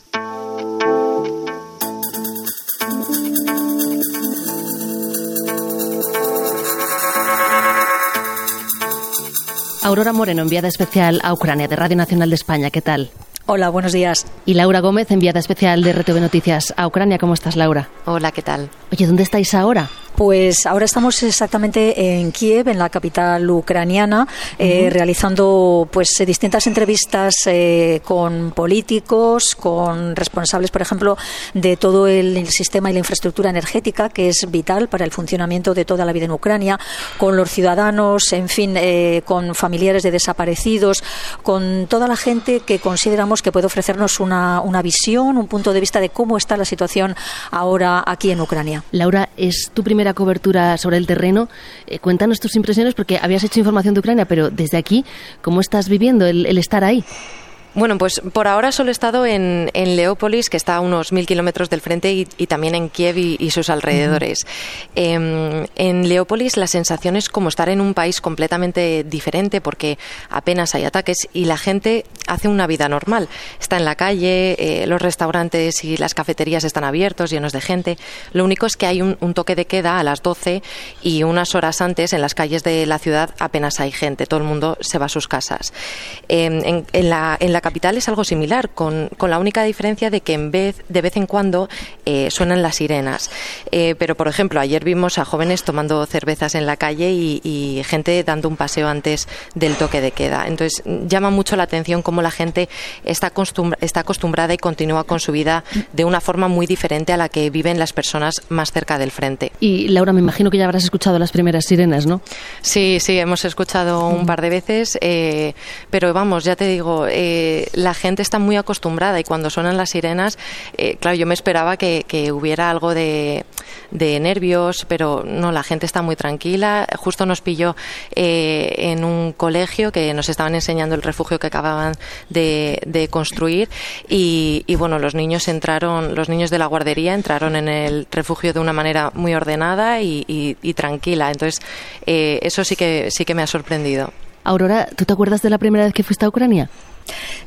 Aurora 9.82 10.12
Moreno, 10.14 10.42
enviada 10.42 10.68
especial 10.68 11.22
a 11.24 11.34
Ucrania 11.34 11.68
de 11.68 11.76
Radio 11.76 11.96
Nacional 11.96 12.30
de 12.30 12.36
España, 12.36 12.70
¿qué 12.70 12.82
tal? 12.82 13.12
Hola, 13.46 13.68
buenos 13.70 13.92
días. 13.92 14.26
Y 14.46 14.54
Laura 14.54 14.80
Gómez, 14.80 15.12
enviada 15.12 15.40
especial 15.40 15.84
de 15.84 15.92
RTV 15.92 16.22
Noticias 16.22 16.74
a 16.78 16.88
Ucrania. 16.88 17.18
¿Cómo 17.18 17.34
estás, 17.34 17.58
Laura? 17.58 17.90
Hola, 18.06 18.32
¿qué 18.32 18.42
tal? 18.42 18.70
Oye, 18.92 19.06
¿dónde 19.06 19.24
estáis 19.24 19.54
ahora? 19.54 19.90
Pues 20.16 20.68
ahora 20.68 20.86
estamos 20.86 21.24
exactamente 21.24 22.20
en 22.20 22.32
Kiev, 22.32 22.68
en 22.68 22.78
la 22.78 22.90
capital 22.90 23.50
ucraniana, 23.50 24.28
eh, 24.60 24.90
realizando 24.92 25.88
pues 25.92 26.10
distintas 26.26 26.68
entrevistas 26.68 27.34
eh, 27.48 28.00
con 28.04 28.52
políticos, 28.52 29.56
con 29.60 30.16
responsables, 30.16 30.70
por 30.70 30.84
ejemplo, 30.84 31.18
de 31.56 31.78
todo 31.78 32.08
el, 32.08 32.48
sistema 32.48 32.90
y 32.90 32.94
la 32.94 33.00
infraestructura 33.00 33.50
energética, 33.50 34.10
que 34.10 34.30
es 34.30 34.46
vital 34.50 34.88
para 34.88 35.06
el 35.06 35.12
funcionamiento 35.12 35.74
de 35.74 35.86
toda 35.86 36.06
la 36.06 36.14
vida 36.14 36.26
en 36.26 36.32
Ucrania, 36.32 36.80
con 37.18 37.36
los 37.36 37.50
ciudadanos, 37.50 38.32
en 38.34 38.50
fin, 38.50 38.76
eh, 38.78 39.24
con 39.26 39.56
familiares 39.56 40.04
de 40.04 40.12
desaparecidos, 40.12 41.04
con 41.42 41.88
toda 41.88 42.08
la 42.08 42.18
gente 42.18 42.60
que 42.60 42.78
consideramos 42.80 43.42
que 43.42 43.52
puede 43.52 43.66
ofrecernos 43.66 44.20
una, 44.20 44.62
una 44.62 44.82
visión, 44.84 45.38
un 45.38 45.48
punto 45.48 45.74
de 45.74 45.80
vista 45.80 46.00
de 46.00 46.10
cómo 46.10 46.38
está 46.38 46.56
la 46.56 46.66
situación 46.66 47.16
ahora 47.50 48.04
aquí 48.06 48.30
en 48.30 48.42
Ucrania. 48.42 48.84
Laura, 48.92 49.30
es 49.38 49.72
tu 49.74 49.84
primera 50.04 50.14
cobertura 50.14 50.78
sobre 50.78 50.98
el 50.98 51.08
terreno. 51.08 51.48
Eh, 51.88 52.00
cuéntanos 52.00 52.42
tus 52.42 52.58
impresiones 52.58 52.94
porque 52.94 53.20
habías 53.22 53.42
hecho 53.46 53.60
información 53.60 53.94
de 53.94 54.02
Ucrania, 54.02 54.26
pero 54.26 54.50
desde 54.50 54.78
aquí, 54.78 55.06
¿cómo 55.42 55.62
estás 55.62 55.88
viviendo 55.88 56.26
el 56.26 56.58
estar 56.58 56.84
ahí? 56.84 57.06
Bueno, 57.76 57.98
pues 57.98 58.22
por 58.34 58.48
ahora 58.48 58.72
solo 58.72 58.90
he 58.90 58.92
estado 58.92 59.26
en, 59.26 59.72
en 59.74 59.96
Leópolis, 59.96 60.50
que 60.50 60.58
está 60.58 60.76
a 60.76 60.80
unos 60.80 61.12
mil 61.12 61.26
kilómetros 61.26 61.72
del 61.72 61.82
frente, 61.82 62.14
y, 62.14 62.26
también 62.46 62.76
en 62.76 62.90
Kiev 62.90 63.18
y, 63.18 63.50
sus 63.50 63.70
alrededores. 63.70 64.46
Em, 64.96 65.66
en 65.76 66.08
Leópolis 66.08 66.56
la 66.58 66.68
sensación 66.68 67.16
es 67.16 67.30
como 67.30 67.50
estar 67.50 67.70
en 67.70 67.82
un 67.82 67.94
país 67.94 68.22
completamente 68.22 69.04
diferente 69.04 69.62
porque 69.62 69.98
apenas 70.30 70.76
hay 70.76 70.86
ataques 70.86 71.18
y 71.34 71.46
la 71.46 71.58
gente 71.58 72.06
hace 72.28 72.48
una 72.48 72.68
vida 72.68 72.90
normal. 72.90 73.28
Está 73.60 73.78
en 73.78 73.86
la 73.86 73.96
calle, 73.96 74.56
eh, 74.60 74.88
los 74.88 75.02
restaurantes 75.02 75.84
y 75.84 75.98
las 75.98 76.14
cafeterías 76.14 76.64
están 76.64 76.84
abiertos, 76.84 77.32
llenos 77.32 77.54
de 77.54 77.62
gente. 77.62 77.98
Lo 78.34 78.44
único 78.44 78.66
es 78.66 78.78
que 78.78 78.86
hay 78.86 79.02
un, 79.02 79.34
toque 79.34 79.56
de 79.56 79.66
queda 79.66 80.00
a 80.00 80.04
las 80.04 80.22
12 80.22 80.62
y 81.02 81.24
unas 81.24 81.56
horas 81.56 81.82
antes 81.82 82.14
en 82.14 82.22
las 82.22 82.36
calles 82.36 82.64
de 82.64 82.86
la 82.86 83.00
ciudad 83.00 83.32
apenas 83.40 83.80
hay 83.80 83.92
gente. 83.92 84.28
Todo 84.28 84.42
el 84.42 84.46
mundo 84.46 84.78
se 84.80 85.00
va 85.00 85.08
a 85.08 85.10
sus 85.10 85.28
casas. 85.28 85.74
Em, 86.28 86.86
en, 86.94 87.10
la, 87.10 87.36
en 87.40 87.52
la 87.52 87.62
capital 87.64 87.98
es 87.98 88.08
algo 88.08 88.24
similar, 88.24 88.70
con, 88.70 89.10
con, 89.18 89.32
la 89.32 89.40
única 89.40 89.64
diferencia 89.64 90.12
de 90.12 90.22
que 90.22 90.34
en 90.34 90.52
vez, 90.52 90.84
de 90.90 91.02
vez 91.02 91.18
en 91.18 91.26
cuando 91.26 91.70
eh, 92.06 92.30
suenan 92.30 92.62
las 92.62 92.76
sirenas. 92.76 93.32
Eh, 93.72 93.96
pero, 93.98 94.16
por 94.16 94.28
ejemplo, 94.28 94.60
ayer 94.60 94.84
vimos 94.84 95.18
a 95.18 95.26
jóvenes 95.26 95.64
tomando 95.64 96.06
cervezas 96.06 96.54
en 96.54 96.66
la 96.66 96.78
calle 96.78 97.12
y, 97.12 97.82
gente 97.86 98.24
dando 98.24 98.50
un 98.50 98.58
paseo 98.58 98.88
antes 98.88 99.28
del 99.56 99.76
toque 99.76 100.02
de 100.02 100.12
queda. 100.12 100.46
Entonces, 100.48 100.84
llama 101.08 101.30
mucho 101.30 101.56
la 101.56 101.64
atención 101.64 102.02
cómo 102.02 102.22
la 102.22 102.32
gente 102.32 102.70
está, 103.04 103.32
está 103.82 104.00
acostumbrada 104.02 104.54
y 104.54 104.58
continúa 104.58 105.06
con 105.06 105.20
su 105.20 105.32
vida 105.32 105.64
de 105.94 106.06
una 106.06 106.22
forma 106.22 106.48
muy 106.48 106.66
diferente 106.68 107.14
a 107.14 107.18
la 107.18 107.30
que 107.30 107.50
viven 107.50 107.80
las 107.80 107.94
personas 107.94 108.42
más 108.50 108.72
cerca 108.72 108.98
del 108.98 109.12
frente. 109.12 109.52
Y, 109.60 109.88
Laura, 109.88 110.14
me 110.14 110.20
imagino 110.20 110.52
que 110.52 110.58
ya 110.58 110.66
habrás 110.66 110.84
escuchado 110.84 111.18
las 111.20 111.32
primeras 111.32 111.66
sirenas, 111.66 112.06
¿no? 112.06 112.22
Sí, 112.62 113.00
sí, 113.00 113.18
hemos 113.18 113.46
escuchado 113.46 114.08
un 114.08 114.26
par 114.26 114.42
de 114.42 114.50
veces, 114.50 114.98
eh, 115.02 115.54
pero 115.90 116.14
vamos, 116.14 116.44
ya 116.44 116.56
te 116.56 116.68
digo, 116.68 117.08
la 117.74 117.94
gente 117.94 118.22
está 118.22 118.40
muy 118.40 118.58
acostumbrada 118.58 119.20
y 119.20 119.24
cuando 119.24 119.50
suenan 119.50 119.78
las 119.78 119.92
sirenas, 119.92 120.38
eh, 120.78 120.98
claro, 121.00 121.16
yo 121.18 121.26
me 121.26 121.34
esperaba 121.34 121.78
que, 121.78 122.04
hubiera 122.32 122.70
algo 122.70 122.94
de, 122.94 123.46
nervios, 123.92 124.86
pero 124.88 125.24
no, 125.26 125.52
la 125.52 125.64
gente 125.64 125.86
está 125.86 126.02
muy 126.02 126.16
tranquila. 126.16 126.88
Justo 126.98 127.26
nos 127.26 127.42
pilló 127.42 127.76
eh, 128.16 128.74
en 128.78 129.04
un 129.04 129.34
colegio 129.34 129.92
que 129.92 130.14
nos 130.14 130.30
estaban 130.30 130.56
enseñando 130.56 130.96
el 130.96 131.02
refugio 131.02 131.40
que 131.40 131.48
acababan 131.48 131.94
de, 132.30 133.08
construir 133.10 133.70
y, 134.08 134.76
bueno, 134.78 135.00
los 135.00 135.16
niños 135.16 135.48
entraron, 135.48 136.16
los 136.16 136.30
niños 136.30 136.50
de 136.50 136.58
la 136.58 136.66
guardería 136.68 137.14
entraron 137.14 137.56
en 137.56 137.68
el 137.68 138.08
refugio 138.12 138.54
de 138.54 138.60
una 138.60 138.74
manera 138.74 139.12
muy 139.14 139.34
ordenada 139.34 140.02
y, 140.02 140.74
tranquila. 140.76 141.32
Entonces, 141.32 141.62
eh, 142.06 142.40
eso 142.42 142.64
sí 142.64 142.76
que, 142.76 143.10
sí 143.12 143.26
que 143.26 143.36
me 143.36 143.44
ha 143.44 143.48
sorprendido. 143.48 144.12
Aurora, 144.44 144.88
¿tú 144.96 145.06
te 145.06 145.14
acuerdas 145.14 145.42
de 145.42 145.50
la 145.50 145.58
primera 145.58 145.86
vez 145.86 145.94
que 145.94 146.04
fuiste 146.04 146.26
a 146.26 146.30
Ucrania? 146.30 146.70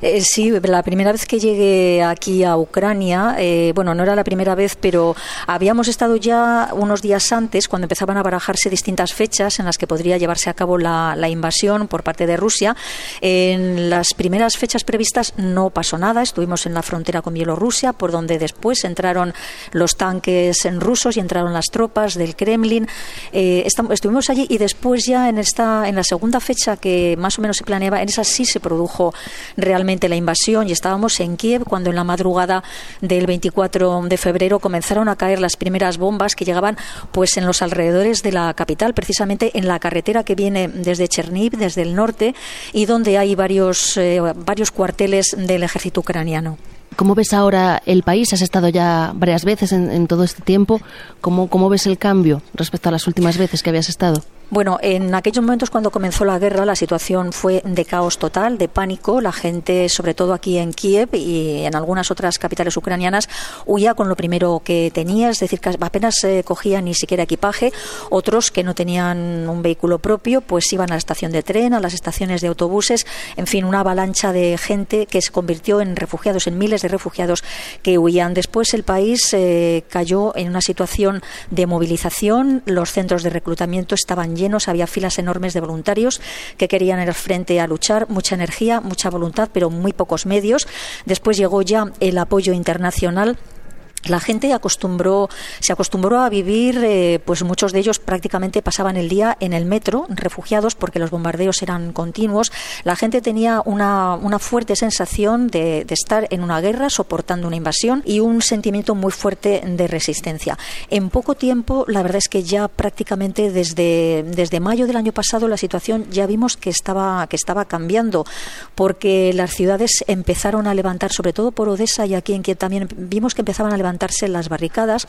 Eh, 0.02 0.20
sí, 0.20 0.50
la 0.50 0.82
primera 0.82 1.12
vez 1.12 1.26
que 1.26 1.38
llegué 1.38 2.02
aquí 2.02 2.44
a 2.44 2.56
Ucrania, 2.56 3.36
eh, 3.38 3.72
bueno, 3.74 3.94
no 3.94 4.02
era 4.02 4.14
la 4.14 4.24
primera 4.24 4.54
vez, 4.54 4.76
pero 4.80 5.16
habíamos 5.46 5.88
estado 5.88 6.16
ya 6.16 6.70
unos 6.72 7.02
días 7.02 7.32
antes, 7.32 7.68
cuando 7.68 7.84
empezaban 7.84 8.16
a 8.16 8.22
barajarse 8.22 8.70
distintas 8.70 9.12
fechas 9.12 9.58
en 9.58 9.66
las 9.66 9.78
que 9.78 9.86
podría 9.86 10.18
llevarse 10.18 10.50
a 10.50 10.54
cabo 10.54 10.78
la, 10.78 11.16
invasión 11.28 11.88
por 11.88 12.04
parte 12.04 12.26
de 12.26 12.36
Rusia. 12.36 12.76
En 13.20 13.90
las 13.90 14.14
primeras 14.14 14.56
fechas 14.56 14.84
previstas 14.84 15.34
no 15.36 15.70
pasó 15.70 15.98
nada, 15.98 16.22
estuvimos 16.22 16.66
en 16.66 16.74
la 16.74 16.82
frontera 16.82 17.20
con 17.20 17.34
Bielorrusia, 17.34 17.92
por 17.92 18.12
donde 18.12 18.38
después 18.38 18.84
entraron 18.84 19.34
los 19.72 19.96
tanques 19.96 20.64
en 20.64 20.80
rusos 20.80 21.16
y 21.16 21.20
entraron 21.20 21.52
las 21.52 21.66
tropas 21.66 22.14
del 22.14 22.36
Kremlin. 22.36 22.86
Eh, 23.32 23.66
estuvimos 23.90 24.30
allí 24.30 24.46
y 24.48 24.58
después 24.58 25.04
ya 25.04 25.28
en 25.28 25.38
esta, 25.38 25.88
en 25.88 25.96
la 25.96 26.04
segunda 26.04 26.38
fecha 26.38 26.76
que 26.76 27.16
más 27.18 27.38
o 27.38 27.42
menos 27.42 27.56
se 27.56 27.64
planeaba, 27.64 28.00
en 28.02 28.08
esa 28.08 28.24
sí 28.24 28.44
se 28.44 28.60
produjo 28.60 29.12
realmente 29.56 30.08
la 30.08 30.16
invasión 30.16 30.68
y 30.68 30.72
estábamos 30.72 31.20
en 31.20 31.36
Kiev 31.36 31.64
cuando 31.64 31.90
en 31.90 31.96
la 31.96 32.04
madrugada 32.04 32.62
del 33.00 33.26
24 33.26 34.02
de 34.02 34.16
febrero 34.16 34.58
comenzaron 34.58 35.08
a 35.08 35.16
caer 35.16 35.40
las 35.40 35.56
primeras 35.56 35.98
bombas 35.98 36.34
que 36.34 36.44
llegaban 36.44 36.76
pues 37.12 37.36
en 37.36 37.46
los 37.46 37.62
alrededores 37.62 38.22
de 38.22 38.32
la 38.32 38.52
capital, 38.54 38.94
precisamente 38.94 39.56
en 39.58 39.68
la 39.68 39.78
carretera 39.78 40.24
que 40.24 40.34
viene 40.34 40.68
desde 40.68 41.08
Cherniv, 41.08 41.56
desde 41.56 41.82
el 41.82 41.94
norte 41.94 42.34
y 42.72 42.86
donde 42.86 43.18
hay 43.18 43.34
varios, 43.34 43.96
eh, 43.96 44.20
varios 44.20 44.70
cuarteles 44.70 45.36
del 45.36 45.62
ejército 45.62 46.00
ucraniano. 46.00 46.58
¿Cómo 46.94 47.14
ves 47.14 47.32
ahora 47.34 47.82
el 47.84 48.02
país? 48.02 48.32
Has 48.32 48.40
estado 48.40 48.68
ya 48.68 49.12
varias 49.14 49.44
veces 49.44 49.72
en, 49.72 49.90
en 49.90 50.06
todo 50.06 50.24
este 50.24 50.42
tiempo. 50.42 50.80
¿Cómo, 51.20 51.48
¿Cómo 51.48 51.68
ves 51.68 51.86
el 51.86 51.98
cambio 51.98 52.42
respecto 52.54 52.88
a 52.88 52.92
las 52.92 53.06
últimas 53.06 53.36
veces 53.36 53.62
que 53.62 53.70
habías 53.70 53.88
estado? 53.88 54.22
Bueno, 54.48 54.78
en 54.80 55.12
aquellos 55.16 55.44
momentos 55.44 55.70
cuando 55.70 55.90
comenzó 55.90 56.24
la 56.24 56.38
guerra 56.38 56.64
la 56.64 56.76
situación 56.76 57.32
fue 57.32 57.62
de 57.64 57.84
caos 57.84 58.18
total, 58.18 58.58
de 58.58 58.68
pánico. 58.68 59.20
La 59.20 59.32
gente, 59.32 59.88
sobre 59.88 60.14
todo 60.14 60.32
aquí 60.32 60.58
en 60.58 60.72
Kiev 60.72 61.08
y 61.14 61.64
en 61.64 61.74
algunas 61.74 62.12
otras 62.12 62.38
capitales 62.38 62.76
ucranianas, 62.76 63.28
huía 63.66 63.94
con 63.94 64.08
lo 64.08 64.14
primero 64.14 64.62
que 64.64 64.92
tenía, 64.94 65.30
es 65.30 65.40
decir, 65.40 65.58
que 65.58 65.70
apenas 65.80 66.14
se 66.20 66.44
cogía 66.44 66.80
ni 66.80 66.94
siquiera 66.94 67.24
equipaje. 67.24 67.72
Otros 68.08 68.52
que 68.52 68.62
no 68.62 68.76
tenían 68.76 69.48
un 69.48 69.62
vehículo 69.62 69.98
propio, 69.98 70.42
pues 70.42 70.72
iban 70.72 70.92
a 70.92 70.94
la 70.94 70.98
estación 70.98 71.32
de 71.32 71.42
tren, 71.42 71.74
a 71.74 71.80
las 71.80 71.92
estaciones 71.92 72.40
de 72.40 72.46
autobuses, 72.46 73.04
en 73.36 73.48
fin, 73.48 73.64
una 73.64 73.80
avalancha 73.80 74.32
de 74.32 74.58
gente 74.58 75.06
que 75.06 75.22
se 75.22 75.32
convirtió 75.32 75.80
en 75.80 75.96
refugiados, 75.96 76.46
en 76.46 76.56
miles 76.56 76.82
de 76.82 76.88
refugiados 76.88 77.42
que 77.82 77.98
huían. 77.98 78.32
Después 78.32 78.74
el 78.74 78.84
país 78.84 79.28
eh, 79.32 79.82
cayó 79.90 80.36
en 80.36 80.50
una 80.50 80.60
situación 80.60 81.20
de 81.50 81.66
movilización, 81.66 82.62
los 82.64 82.92
centros 82.92 83.24
de 83.24 83.30
reclutamiento 83.30 83.96
estaban 83.96 84.35
llenos, 84.36 84.68
había 84.68 84.86
filas 84.86 85.18
enormes 85.18 85.54
de 85.54 85.60
voluntarios 85.60 86.20
que 86.56 86.68
querían 86.68 87.00
ir 87.00 87.08
al 87.08 87.14
frente 87.14 87.60
a 87.60 87.66
luchar, 87.66 88.08
mucha 88.08 88.34
energía, 88.34 88.80
mucha 88.80 89.10
voluntad, 89.10 89.48
pero 89.52 89.70
muy 89.70 89.92
pocos 89.92 90.26
medios. 90.26 90.68
Después 91.04 91.36
llegó 91.36 91.62
ya 91.62 91.92
el 92.00 92.18
apoyo 92.18 92.52
internacional 92.52 93.38
la 94.08 94.20
gente 94.20 94.52
acostumbró, 94.52 95.28
se 95.60 95.72
acostumbró 95.72 96.20
a 96.20 96.28
vivir, 96.28 96.80
eh, 96.82 97.20
pues 97.24 97.42
muchos 97.42 97.72
de 97.72 97.80
ellos 97.80 97.98
prácticamente 97.98 98.62
pasaban 98.62 98.96
el 98.96 99.08
día 99.08 99.36
en 99.40 99.52
el 99.52 99.64
metro, 99.64 100.06
refugiados, 100.08 100.74
porque 100.74 100.98
los 100.98 101.10
bombardeos 101.10 101.62
eran 101.62 101.92
continuos. 101.92 102.52
La 102.84 102.96
gente 102.96 103.20
tenía 103.20 103.62
una, 103.64 104.18
fuerte 104.38 104.76
sensación 104.76 105.48
de, 105.48 105.86
estar 105.88 106.26
en 106.30 106.42
una 106.42 106.60
guerra, 106.60 106.90
soportando 106.90 107.46
una 107.46 107.56
invasión 107.56 108.02
y 108.04 108.20
un 108.20 108.42
sentimiento 108.42 108.94
muy 108.94 109.12
fuerte 109.12 109.62
de 109.66 109.86
resistencia. 109.86 110.58
En 110.90 111.10
poco 111.10 111.34
tiempo, 111.34 111.84
la 111.88 112.02
verdad 112.02 112.18
es 112.18 112.28
que 112.28 112.42
ya 112.42 112.68
prácticamente 112.68 113.50
desde, 113.50 114.60
mayo 114.60 114.86
del 114.86 114.96
año 114.96 115.12
pasado 115.12 115.48
la 115.48 115.56
situación 115.56 116.06
ya 116.10 116.26
vimos 116.26 116.56
que 116.56 116.70
estaba, 116.70 117.26
que 117.28 117.36
estaba 117.36 117.64
cambiando, 117.64 118.24
porque 118.74 119.32
las 119.34 119.52
ciudades 119.52 120.04
empezaron 120.06 120.66
a 120.66 120.74
levantar, 120.74 121.12
sobre 121.12 121.32
todo 121.32 121.50
por 121.50 121.68
Odessa 121.68 122.06
y 122.06 122.14
aquí 122.14 122.34
en 122.34 122.42
que 122.42 122.54
también 122.54 122.88
vimos 122.96 123.34
que 123.34 123.42
empezaban 123.42 123.72
a 123.72 123.76
levantar 123.76 123.95
levantarse 123.96 124.28
las 124.28 124.48
barricadas, 124.48 125.06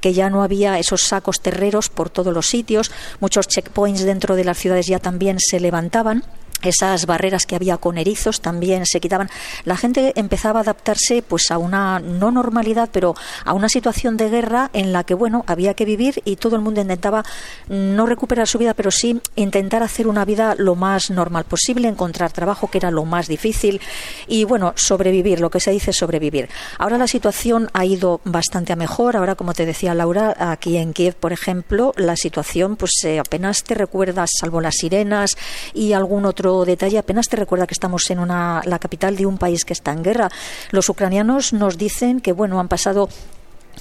que 0.00 0.12
ya 0.12 0.30
no 0.30 0.42
había 0.42 0.78
esos 0.78 1.02
sacos 1.02 1.40
terreros 1.40 1.88
por 1.88 2.08
todos 2.08 2.32
los 2.32 2.46
sitios, 2.46 2.90
muchos 3.20 3.48
checkpoints 3.48 4.04
dentro 4.04 4.36
de 4.36 4.44
las 4.44 4.58
ciudades 4.58 4.86
ya 4.86 5.00
también 5.00 5.38
se 5.40 5.58
levantaban 5.58 6.22
esas 6.62 7.06
barreras 7.06 7.46
que 7.46 7.56
había 7.56 7.76
con 7.76 7.98
erizos 7.98 8.40
también 8.40 8.84
se 8.86 9.00
quitaban. 9.00 9.30
La 9.64 9.76
gente 9.76 10.12
empezaba 10.16 10.60
a 10.60 10.62
adaptarse 10.62 11.22
pues 11.22 11.50
a 11.50 11.58
una 11.58 11.98
no 12.00 12.30
normalidad, 12.30 12.88
pero 12.92 13.14
a 13.44 13.52
una 13.52 13.68
situación 13.68 14.16
de 14.16 14.30
guerra 14.30 14.70
en 14.72 14.92
la 14.92 15.04
que 15.04 15.14
bueno, 15.14 15.44
había 15.46 15.74
que 15.74 15.84
vivir 15.84 16.22
y 16.24 16.36
todo 16.36 16.56
el 16.56 16.62
mundo 16.62 16.80
intentaba 16.80 17.24
no 17.68 18.06
recuperar 18.06 18.48
su 18.48 18.58
vida, 18.58 18.74
pero 18.74 18.90
sí 18.90 19.20
intentar 19.36 19.82
hacer 19.82 20.08
una 20.08 20.24
vida 20.24 20.54
lo 20.56 20.74
más 20.74 21.10
normal 21.10 21.44
posible, 21.44 21.88
encontrar 21.88 22.32
trabajo 22.32 22.68
que 22.68 22.78
era 22.78 22.90
lo 22.90 23.04
más 23.04 23.28
difícil 23.28 23.80
y 24.26 24.44
bueno, 24.44 24.72
sobrevivir, 24.76 25.40
lo 25.40 25.50
que 25.50 25.60
se 25.60 25.70
dice 25.70 25.92
sobrevivir. 25.92 26.48
Ahora 26.78 26.98
la 26.98 27.06
situación 27.06 27.68
ha 27.72 27.84
ido 27.84 28.20
bastante 28.24 28.72
a 28.72 28.76
mejor, 28.76 29.16
ahora 29.16 29.34
como 29.34 29.54
te 29.54 29.66
decía 29.66 29.94
Laura, 29.94 30.34
aquí 30.38 30.76
en 30.76 30.92
Kiev, 30.92 31.14
por 31.14 31.32
ejemplo, 31.32 31.92
la 31.96 32.16
situación 32.16 32.76
pues 32.76 32.92
eh, 33.04 33.18
apenas 33.18 33.64
te 33.64 33.74
recuerdas 33.74 34.30
salvo 34.38 34.60
las 34.60 34.76
sirenas 34.76 35.36
y 35.74 35.92
algún 35.92 36.26
otro 36.26 36.47
otro 36.48 36.64
detalle 36.64 36.98
apenas 36.98 37.28
te 37.28 37.36
recuerda 37.36 37.66
que 37.66 37.74
estamos 37.74 38.10
en 38.10 38.18
una, 38.18 38.62
la 38.64 38.78
capital 38.78 39.16
de 39.16 39.26
un 39.26 39.38
país 39.38 39.64
que 39.64 39.72
está 39.72 39.92
en 39.92 40.02
guerra. 40.02 40.28
Los 40.70 40.88
ucranianos 40.88 41.52
nos 41.52 41.78
dicen 41.78 42.20
que, 42.20 42.32
bueno, 42.32 42.60
han 42.60 42.68
pasado 42.68 43.08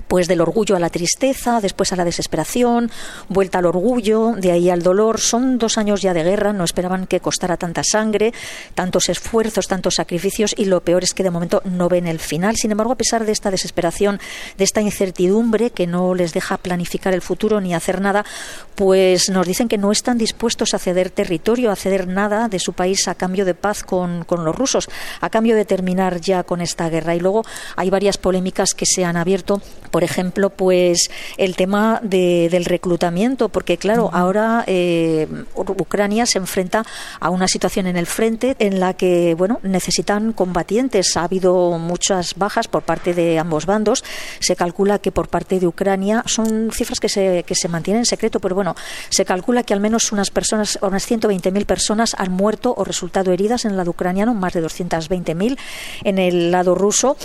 pues 0.07 0.27
del 0.27 0.41
orgullo 0.41 0.75
a 0.75 0.79
la 0.79 0.89
tristeza, 0.89 1.61
después 1.61 1.91
a 1.93 1.95
la 1.95 2.05
desesperación, 2.05 2.91
vuelta 3.29 3.59
al 3.59 3.65
orgullo, 3.65 4.33
de 4.37 4.51
ahí 4.51 4.69
al 4.69 4.83
dolor. 4.83 5.19
Son 5.19 5.57
dos 5.57 5.77
años 5.77 6.01
ya 6.01 6.13
de 6.13 6.23
guerra, 6.23 6.53
no 6.53 6.63
esperaban 6.63 7.07
que 7.07 7.19
costara 7.19 7.57
tanta 7.57 7.83
sangre, 7.83 8.33
tantos 8.75 9.09
esfuerzos, 9.09 9.67
tantos 9.67 9.95
sacrificios 9.95 10.53
y 10.57 10.65
lo 10.65 10.81
peor 10.81 11.03
es 11.03 11.13
que 11.13 11.23
de 11.23 11.31
momento 11.31 11.61
no 11.65 11.89
ven 11.89 12.07
el 12.07 12.19
final. 12.19 12.55
Sin 12.55 12.71
embargo, 12.71 12.93
a 12.93 12.97
pesar 12.97 13.25
de 13.25 13.31
esta 13.31 13.51
desesperación, 13.51 14.19
de 14.57 14.63
esta 14.63 14.81
incertidumbre 14.81 15.71
que 15.71 15.87
no 15.87 16.15
les 16.15 16.33
deja 16.33 16.57
planificar 16.57 17.13
el 17.13 17.21
futuro 17.21 17.61
ni 17.61 17.73
hacer 17.73 18.01
nada, 18.01 18.25
pues 18.75 19.29
nos 19.29 19.47
dicen 19.47 19.67
que 19.67 19.77
no 19.77 19.91
están 19.91 20.17
dispuestos 20.17 20.73
a 20.73 20.79
ceder 20.79 21.09
territorio, 21.09 21.71
a 21.71 21.75
ceder 21.75 22.07
nada 22.07 22.47
de 22.47 22.59
su 22.59 22.73
país 22.73 23.07
a 23.07 23.15
cambio 23.15 23.45
de 23.45 23.53
paz 23.53 23.83
con, 23.83 24.23
con 24.23 24.45
los 24.45 24.55
rusos, 24.55 24.89
a 25.21 25.29
cambio 25.29 25.55
de 25.55 25.65
terminar 25.65 26.21
ya 26.21 26.43
con 26.43 26.61
esta 26.61 26.89
guerra. 26.89 27.15
Y 27.15 27.19
luego 27.19 27.43
hay 27.75 27.89
varias 27.89 28.17
polémicas 28.17 28.73
que 28.73 28.85
se 28.85 29.05
han 29.05 29.17
abierto 29.17 29.61
por 29.97 30.03
ejemplo, 30.03 30.51
pues 30.51 31.09
el 31.37 31.55
tema 31.55 31.99
del 32.03 32.65
reclutamiento, 32.65 33.49
porque 33.49 33.77
claro, 33.77 34.11
ahora 34.13 34.63
eh, 34.67 35.27
Ucrania 35.55 36.27
se 36.27 36.37
enfrenta 36.37 36.85
a 37.19 37.31
una 37.31 37.47
situación 37.47 37.87
en 37.87 37.97
el 37.97 38.05
frente 38.05 38.55
en 38.59 38.79
la 38.79 38.93
que, 38.93 39.33
bueno, 39.33 39.59
necesitan 39.63 40.33
combatientes. 40.33 41.17
Ha 41.17 41.23
habido 41.23 41.79
muchas 41.79 42.35
bajas 42.35 42.67
por 42.67 42.83
parte 42.83 43.15
de 43.15 43.39
ambos 43.39 43.65
bandos. 43.65 44.03
Se 44.39 44.55
calcula 44.55 44.99
que 44.99 45.11
por 45.11 45.29
parte 45.29 45.59
de 45.59 45.65
Ucrania 45.65 46.21
son 46.27 46.69
cifras 46.71 46.99
que 46.99 47.09
se, 47.09 47.41
que 47.41 47.55
se 47.55 47.67
mantienen 47.67 48.01
en 48.01 48.05
secreto, 48.05 48.39
pero 48.39 48.53
bueno, 48.53 48.75
se 49.09 49.25
calcula 49.25 49.63
que 49.63 49.73
al 49.73 49.79
menos 49.79 50.11
unas 50.11 50.29
personas, 50.29 50.77
unas 50.83 51.09
120.000 51.09 51.65
personas 51.65 52.15
han 52.19 52.31
muerto 52.31 52.71
o 52.77 52.83
resultado 52.83 53.31
heridas 53.31 53.65
en 53.65 53.71
el 53.71 53.77
lado 53.77 53.89
ucraniano, 53.89 54.35
más 54.35 54.53
de 54.53 54.63
220.000 54.63 55.57
en 56.03 56.19
el 56.19 56.51
lado 56.51 56.75
ruso 56.75 57.17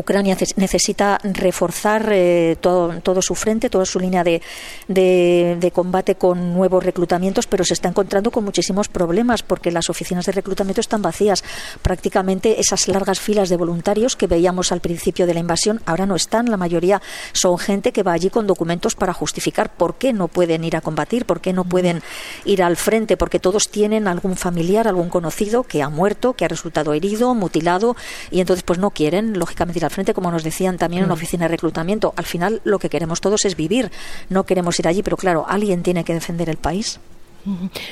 Ucrania 0.00 0.36
necesita 0.56 1.18
reforzar 1.22 2.08
eh, 2.12 2.56
todo, 2.60 3.00
todo, 3.00 3.22
su 3.22 3.34
frente, 3.34 3.70
toda 3.70 3.84
su 3.84 4.00
línea 4.00 4.24
de, 4.24 4.40
de, 4.88 5.70
combate 5.72 6.14
con 6.14 6.54
nuevos 6.54 6.84
reclutamientos, 6.84 7.46
pero 7.46 7.64
se 7.64 7.74
está 7.74 7.88
encontrando 7.88 8.30
con 8.30 8.44
muchísimos 8.44 8.88
problemas 8.88 9.42
porque 9.42 9.70
las 9.70 9.90
oficinas 9.90 10.26
de 10.26 10.32
reclutamiento 10.32 10.80
están 10.80 11.02
vacías. 11.02 11.44
Prácticamente 11.82 12.60
esas 12.60 12.88
largas 12.88 13.20
filas 13.20 13.48
de 13.48 13.56
voluntarios 13.56 14.16
que 14.16 14.26
veíamos 14.26 14.72
al 14.72 14.80
principio 14.80 15.26
de 15.26 15.34
la 15.34 15.40
invasión 15.40 15.80
ahora 15.86 16.06
no 16.06 16.16
están. 16.16 16.50
La 16.50 16.56
mayoría 16.56 17.02
son 17.32 17.58
gente 17.58 17.92
que 17.92 18.02
va 18.02 18.12
allí 18.12 18.30
con 18.30 18.46
documentos 18.46 18.94
para 18.94 19.12
justificar 19.12 19.74
por 19.74 19.96
qué 19.96 20.12
no 20.12 20.28
pueden 20.28 20.64
ir 20.64 20.76
a 20.76 20.80
combatir, 20.80 21.26
por 21.26 21.40
qué 21.40 21.52
no 21.52 21.64
pueden 21.64 22.02
ir 22.44 22.62
al 22.62 22.76
frente, 22.76 23.16
porque 23.16 23.40
todos 23.40 23.68
tienen 23.68 24.08
algún 24.08 24.36
familiar, 24.36 24.88
algún 24.88 25.08
conocido 25.08 25.62
que 25.62 25.82
ha 25.82 25.88
muerto, 25.88 26.34
que 26.34 26.44
ha 26.44 26.48
resultado 26.48 26.92
herido, 26.94 27.34
mutilado 27.34 27.96
y 28.30 28.40
entonces 28.40 28.62
pues 28.62 28.78
no 28.78 28.90
quieren, 28.90 29.38
lógicamente, 29.38 29.83
al 29.84 29.90
frente, 29.90 30.14
como 30.14 30.30
nos 30.30 30.42
decían 30.42 30.78
también 30.78 31.02
en 31.02 31.08
la 31.08 31.14
mm. 31.14 31.18
oficina 31.18 31.44
de 31.44 31.48
reclutamiento. 31.48 32.14
Al 32.16 32.24
final 32.24 32.60
lo 32.64 32.78
que 32.78 32.88
queremos 32.88 33.20
todos 33.20 33.44
es 33.44 33.56
vivir, 33.56 33.90
no 34.28 34.44
queremos 34.44 34.78
ir 34.78 34.88
allí, 34.88 35.02
pero 35.02 35.16
claro, 35.16 35.44
alguien 35.48 35.82
tiene 35.82 36.04
que 36.04 36.14
defender 36.14 36.48
el 36.48 36.56
país. 36.56 36.98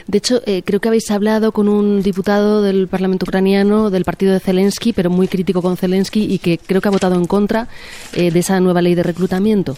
De 0.07 0.19
hecho, 0.19 0.41
eh, 0.47 0.63
creo 0.65 0.81
que 0.81 0.89
habéis 0.89 1.11
hablado 1.11 1.53
con 1.53 1.69
un 1.69 2.03
diputado 2.03 2.63
del 2.63 2.89
Parlamento 2.89 3.27
ucraniano 3.27 3.91
del 3.91 4.05
partido 4.05 4.33
de 4.33 4.41
Zelensky, 4.41 4.95
pero 4.95 5.11
muy 5.11 5.29
crítico 5.29 5.61
con 5.61 5.77
Zelensky 5.77 6.25
y 6.25 6.39
que 6.39 6.57
creo 6.59 6.81
que 6.81 6.89
ha 6.89 6.91
votado 6.91 7.17
en 7.17 7.27
contra 7.27 7.69
eh, 8.15 8.31
de 8.31 8.39
esa 8.39 8.59
nueva 8.61 8.81
ley 8.81 8.95
de 8.95 9.03
reclutamiento. 9.03 9.77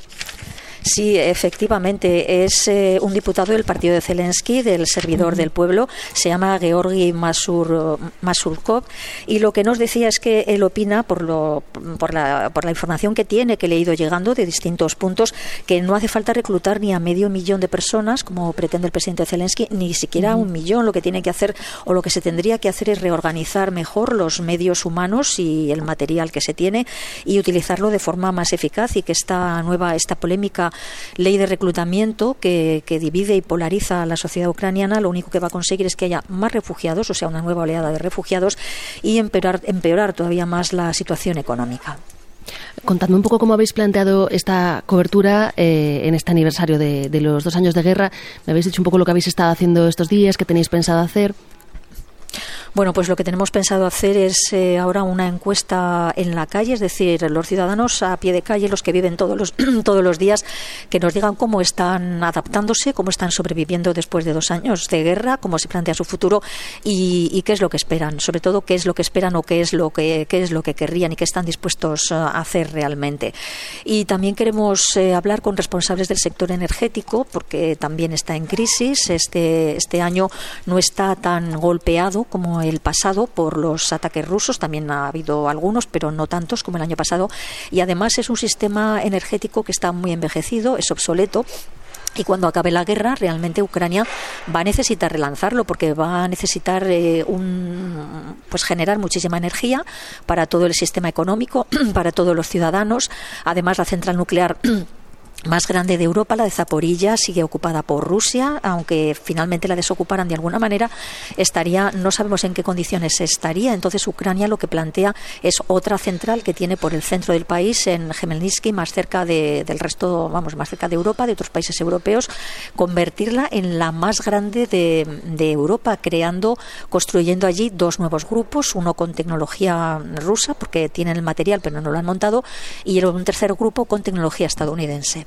Sí, 0.84 1.16
efectivamente, 1.18 2.44
es 2.44 2.68
eh, 2.68 2.98
un 3.00 3.14
diputado 3.14 3.52
del 3.52 3.64
partido 3.64 3.94
de 3.94 4.02
Zelensky, 4.02 4.60
del 4.60 4.86
servidor 4.86 5.34
del 5.34 5.48
pueblo, 5.48 5.88
se 6.12 6.28
llama 6.28 6.58
Georgi 6.58 7.14
Masur, 7.14 7.98
Masurkov, 8.20 8.84
y 9.26 9.38
lo 9.38 9.54
que 9.54 9.64
nos 9.64 9.78
decía 9.78 10.08
es 10.08 10.20
que 10.20 10.42
él 10.46 10.62
opina, 10.62 11.02
por, 11.02 11.22
lo, 11.22 11.62
por, 11.98 12.12
la, 12.12 12.50
por 12.52 12.66
la 12.66 12.70
información 12.70 13.14
que 13.14 13.24
tiene, 13.24 13.56
que 13.56 13.66
le 13.66 13.76
he 13.76 13.78
ido 13.78 13.94
llegando 13.94 14.34
de 14.34 14.44
distintos 14.44 14.94
puntos, 14.94 15.34
que 15.64 15.80
no 15.80 15.94
hace 15.94 16.06
falta 16.06 16.34
reclutar 16.34 16.82
ni 16.82 16.92
a 16.92 16.98
medio 16.98 17.30
millón 17.30 17.60
de 17.60 17.68
personas, 17.68 18.22
como 18.22 18.52
pretende 18.52 18.88
el 18.88 18.92
presidente 18.92 19.24
Zelensky, 19.24 19.68
ni 19.70 19.94
siquiera 19.94 20.36
un 20.36 20.52
millón. 20.52 20.84
Lo 20.84 20.92
que 20.92 21.00
tiene 21.00 21.22
que 21.22 21.30
hacer 21.30 21.56
o 21.86 21.94
lo 21.94 22.02
que 22.02 22.10
se 22.10 22.20
tendría 22.20 22.58
que 22.58 22.68
hacer 22.68 22.90
es 22.90 23.00
reorganizar 23.00 23.70
mejor 23.70 24.12
los 24.12 24.40
medios 24.40 24.84
humanos 24.84 25.38
y 25.38 25.72
el 25.72 25.80
material 25.80 26.30
que 26.30 26.42
se 26.42 26.52
tiene 26.52 26.86
y 27.24 27.38
utilizarlo 27.38 27.88
de 27.88 27.98
forma 27.98 28.32
más 28.32 28.52
eficaz 28.52 28.96
y 28.96 29.02
que 29.02 29.12
esta 29.12 29.62
nueva, 29.62 29.94
esta 29.94 30.14
polémica 30.14 30.72
ley 31.16 31.36
de 31.36 31.46
reclutamiento 31.46 32.36
que, 32.40 32.82
divide 32.88 33.34
y 33.36 33.42
polariza 33.42 34.02
a 34.02 34.06
la 34.06 34.16
sociedad 34.16 34.48
ucraniana, 34.48 35.00
lo 35.00 35.10
único 35.10 35.30
que 35.30 35.40
va 35.40 35.48
a 35.48 35.50
conseguir 35.50 35.86
es 35.86 35.96
que 35.96 36.06
haya 36.06 36.22
más 36.28 36.52
refugiados, 36.52 37.10
o 37.10 37.14
sea, 37.14 37.28
una 37.28 37.42
nueva 37.42 37.62
oleada 37.62 37.92
de 37.92 37.98
refugiados, 37.98 38.58
y 39.02 39.18
empeorar, 39.18 39.60
empeorar 39.64 40.12
todavía 40.12 40.46
más 40.46 40.72
la 40.72 40.92
situación 40.94 41.38
económica. 41.38 41.98
Contadme 42.84 43.16
un 43.16 43.22
poco 43.22 43.38
cómo 43.38 43.54
habéis 43.54 43.72
planteado 43.72 44.28
esta 44.28 44.82
cobertura 44.84 45.54
eh, 45.56 46.02
en 46.04 46.14
este 46.14 46.32
aniversario 46.32 46.78
de, 46.78 47.08
de, 47.08 47.20
los 47.20 47.42
dos 47.42 47.56
años 47.56 47.74
de 47.74 47.82
guerra. 47.82 48.12
Me 48.46 48.50
habéis 48.50 48.66
dicho 48.66 48.82
un 48.82 48.84
poco 48.84 48.98
lo 48.98 49.04
que 49.04 49.12
habéis 49.12 49.26
estado 49.26 49.50
haciendo 49.50 49.88
estos 49.88 50.08
días, 50.08 50.36
qué 50.36 50.44
tenéis 50.44 50.68
pensado 50.68 51.00
hacer. 51.00 51.34
Bueno, 52.74 52.92
pues 52.92 53.06
lo 53.06 53.14
que 53.14 53.22
tenemos 53.22 53.52
pensado 53.52 53.86
hacer 53.86 54.16
es 54.16 54.52
eh, 54.52 54.78
ahora 54.78 55.04
una 55.04 55.28
encuesta 55.28 56.12
en 56.16 56.34
la 56.34 56.46
calle, 56.46 56.72
es 56.72 56.80
decir, 56.80 57.22
los 57.30 57.46
ciudadanos 57.46 58.02
a 58.02 58.16
pie 58.16 58.32
de 58.32 58.42
calle, 58.42 58.68
los 58.68 58.82
que 58.82 58.90
viven 58.90 59.16
todos 59.16 59.38
los, 59.38 59.54
todos 59.84 60.02
los 60.02 60.18
días, 60.18 60.44
que 60.90 60.98
nos 60.98 61.14
digan 61.14 61.36
cómo 61.36 61.60
están 61.60 62.24
adaptándose, 62.24 62.92
cómo 62.92 63.10
están 63.10 63.30
sobreviviendo 63.30 63.94
después 63.94 64.24
de 64.24 64.32
dos 64.32 64.50
años 64.50 64.88
de 64.88 65.04
guerra, 65.04 65.36
cómo 65.36 65.60
se 65.60 65.68
plantea 65.68 65.94
su 65.94 66.04
futuro 66.04 66.42
y, 66.82 67.42
qué 67.42 67.52
es 67.52 67.60
lo 67.60 67.70
que 67.70 67.76
esperan, 67.76 68.18
sobre 68.18 68.40
todo 68.40 68.62
qué 68.62 68.74
es 68.74 68.86
lo 68.86 68.94
que 68.94 69.02
esperan 69.02 69.36
o 69.36 69.44
qué 69.44 69.60
es 69.60 69.72
lo 69.72 69.90
que 69.90 70.26
qué 70.28 70.42
es 70.42 70.50
lo 70.50 70.64
que 70.64 70.74
querrían 70.74 71.12
y 71.12 71.16
qué 71.16 71.24
están 71.24 71.44
dispuestos 71.44 72.10
a 72.10 72.30
hacer 72.40 72.72
realmente. 72.72 73.34
Y 73.84 74.04
también 74.06 74.34
queremos 74.34 74.96
eh, 74.96 75.14
hablar 75.14 75.42
con 75.42 75.56
responsables 75.56 76.08
del 76.08 76.18
sector 76.18 76.50
energético, 76.50 77.24
porque 77.30 77.76
también 77.76 78.12
está 78.12 78.34
en 78.34 78.46
crisis. 78.46 79.10
Este 79.10 79.76
este 79.76 80.02
año 80.02 80.28
no 80.66 80.78
está 80.78 81.14
tan 81.14 81.52
golpeado 81.60 82.24
como 82.24 82.63
el 82.64 82.80
pasado 82.80 83.26
por 83.26 83.56
los 83.56 83.92
ataques 83.92 84.26
rusos, 84.26 84.58
también 84.58 84.90
ha 84.90 85.08
habido 85.08 85.48
algunos, 85.48 85.86
pero 85.86 86.10
no 86.10 86.26
tantos 86.26 86.62
como 86.62 86.76
el 86.78 86.82
año 86.82 86.96
pasado, 86.96 87.30
y 87.70 87.80
además 87.80 88.18
es 88.18 88.30
un 88.30 88.36
sistema 88.36 89.02
energético 89.02 89.62
que 89.62 89.72
está 89.72 89.92
muy 89.92 90.12
envejecido, 90.12 90.76
es 90.76 90.90
obsoleto 90.90 91.44
y 92.16 92.24
cuando 92.24 92.46
acabe 92.46 92.70
la 92.70 92.84
guerra, 92.84 93.16
realmente 93.16 93.62
Ucrania 93.62 94.06
va 94.54 94.60
a 94.60 94.64
necesitar 94.64 95.12
relanzarlo 95.12 95.64
porque 95.64 95.94
va 95.94 96.24
a 96.24 96.28
necesitar 96.28 96.84
eh, 96.86 97.24
un, 97.26 98.36
pues 98.48 98.62
generar 98.62 98.98
muchísima 98.98 99.36
energía 99.36 99.84
para 100.26 100.46
todo 100.46 100.66
el 100.66 100.74
sistema 100.74 101.08
económico, 101.08 101.66
para 101.94 102.12
todos 102.12 102.36
los 102.36 102.48
ciudadanos. 102.48 103.10
Además, 103.44 103.78
la 103.78 103.84
central 103.84 104.16
nuclear 104.16 104.56
más 105.46 105.66
grande 105.66 105.96
de 105.96 106.04
Europa, 106.04 106.36
la 106.36 106.44
de 106.44 106.50
Zaporilla, 106.50 107.16
sigue 107.16 107.42
ocupada 107.42 107.82
por 107.82 108.04
Rusia, 108.04 108.60
aunque 108.62 109.16
finalmente 109.20 109.68
la 109.68 109.76
desocuparan 109.76 110.28
de 110.28 110.34
alguna 110.34 110.58
manera, 110.58 110.90
estaría, 111.36 111.90
no 111.92 112.10
sabemos 112.10 112.44
en 112.44 112.54
qué 112.54 112.62
condiciones 112.62 113.20
estaría. 113.20 113.74
Entonces 113.74 114.06
Ucrania 114.06 114.48
lo 114.48 114.56
que 114.56 114.68
plantea 114.68 115.14
es 115.42 115.62
otra 115.66 115.98
central 115.98 116.42
que 116.42 116.54
tiene 116.54 116.76
por 116.76 116.94
el 116.94 117.02
centro 117.02 117.34
del 117.34 117.44
país, 117.44 117.86
en 117.86 118.12
Gemelnitsky, 118.12 118.72
más 118.72 118.92
cerca 118.92 119.24
de, 119.24 119.64
del 119.64 119.78
resto, 119.78 120.28
vamos, 120.28 120.56
más 120.56 120.68
cerca 120.68 120.88
de 120.88 120.96
Europa, 120.96 121.26
de 121.26 121.32
otros 121.32 121.50
países 121.50 121.80
europeos, 121.80 122.28
convertirla 122.74 123.48
en 123.50 123.78
la 123.78 123.92
más 123.92 124.22
grande 124.22 124.66
de, 124.66 125.06
de 125.24 125.52
Europa, 125.52 125.96
creando, 125.96 126.58
construyendo 126.88 127.46
allí 127.46 127.70
dos 127.70 127.98
nuevos 127.98 128.28
grupos, 128.28 128.74
uno 128.74 128.94
con 128.94 129.14
tecnología 129.14 130.00
rusa, 130.16 130.54
porque 130.54 130.88
tienen 130.88 131.16
el 131.16 131.22
material 131.22 131.60
pero 131.60 131.80
no 131.80 131.90
lo 131.90 131.98
han 131.98 132.04
montado, 132.04 132.44
y 132.84 133.04
un 133.04 133.24
tercer 133.24 133.54
grupo 133.54 133.84
con 133.84 134.02
tecnología 134.02 134.46
estadounidense. 134.46 135.26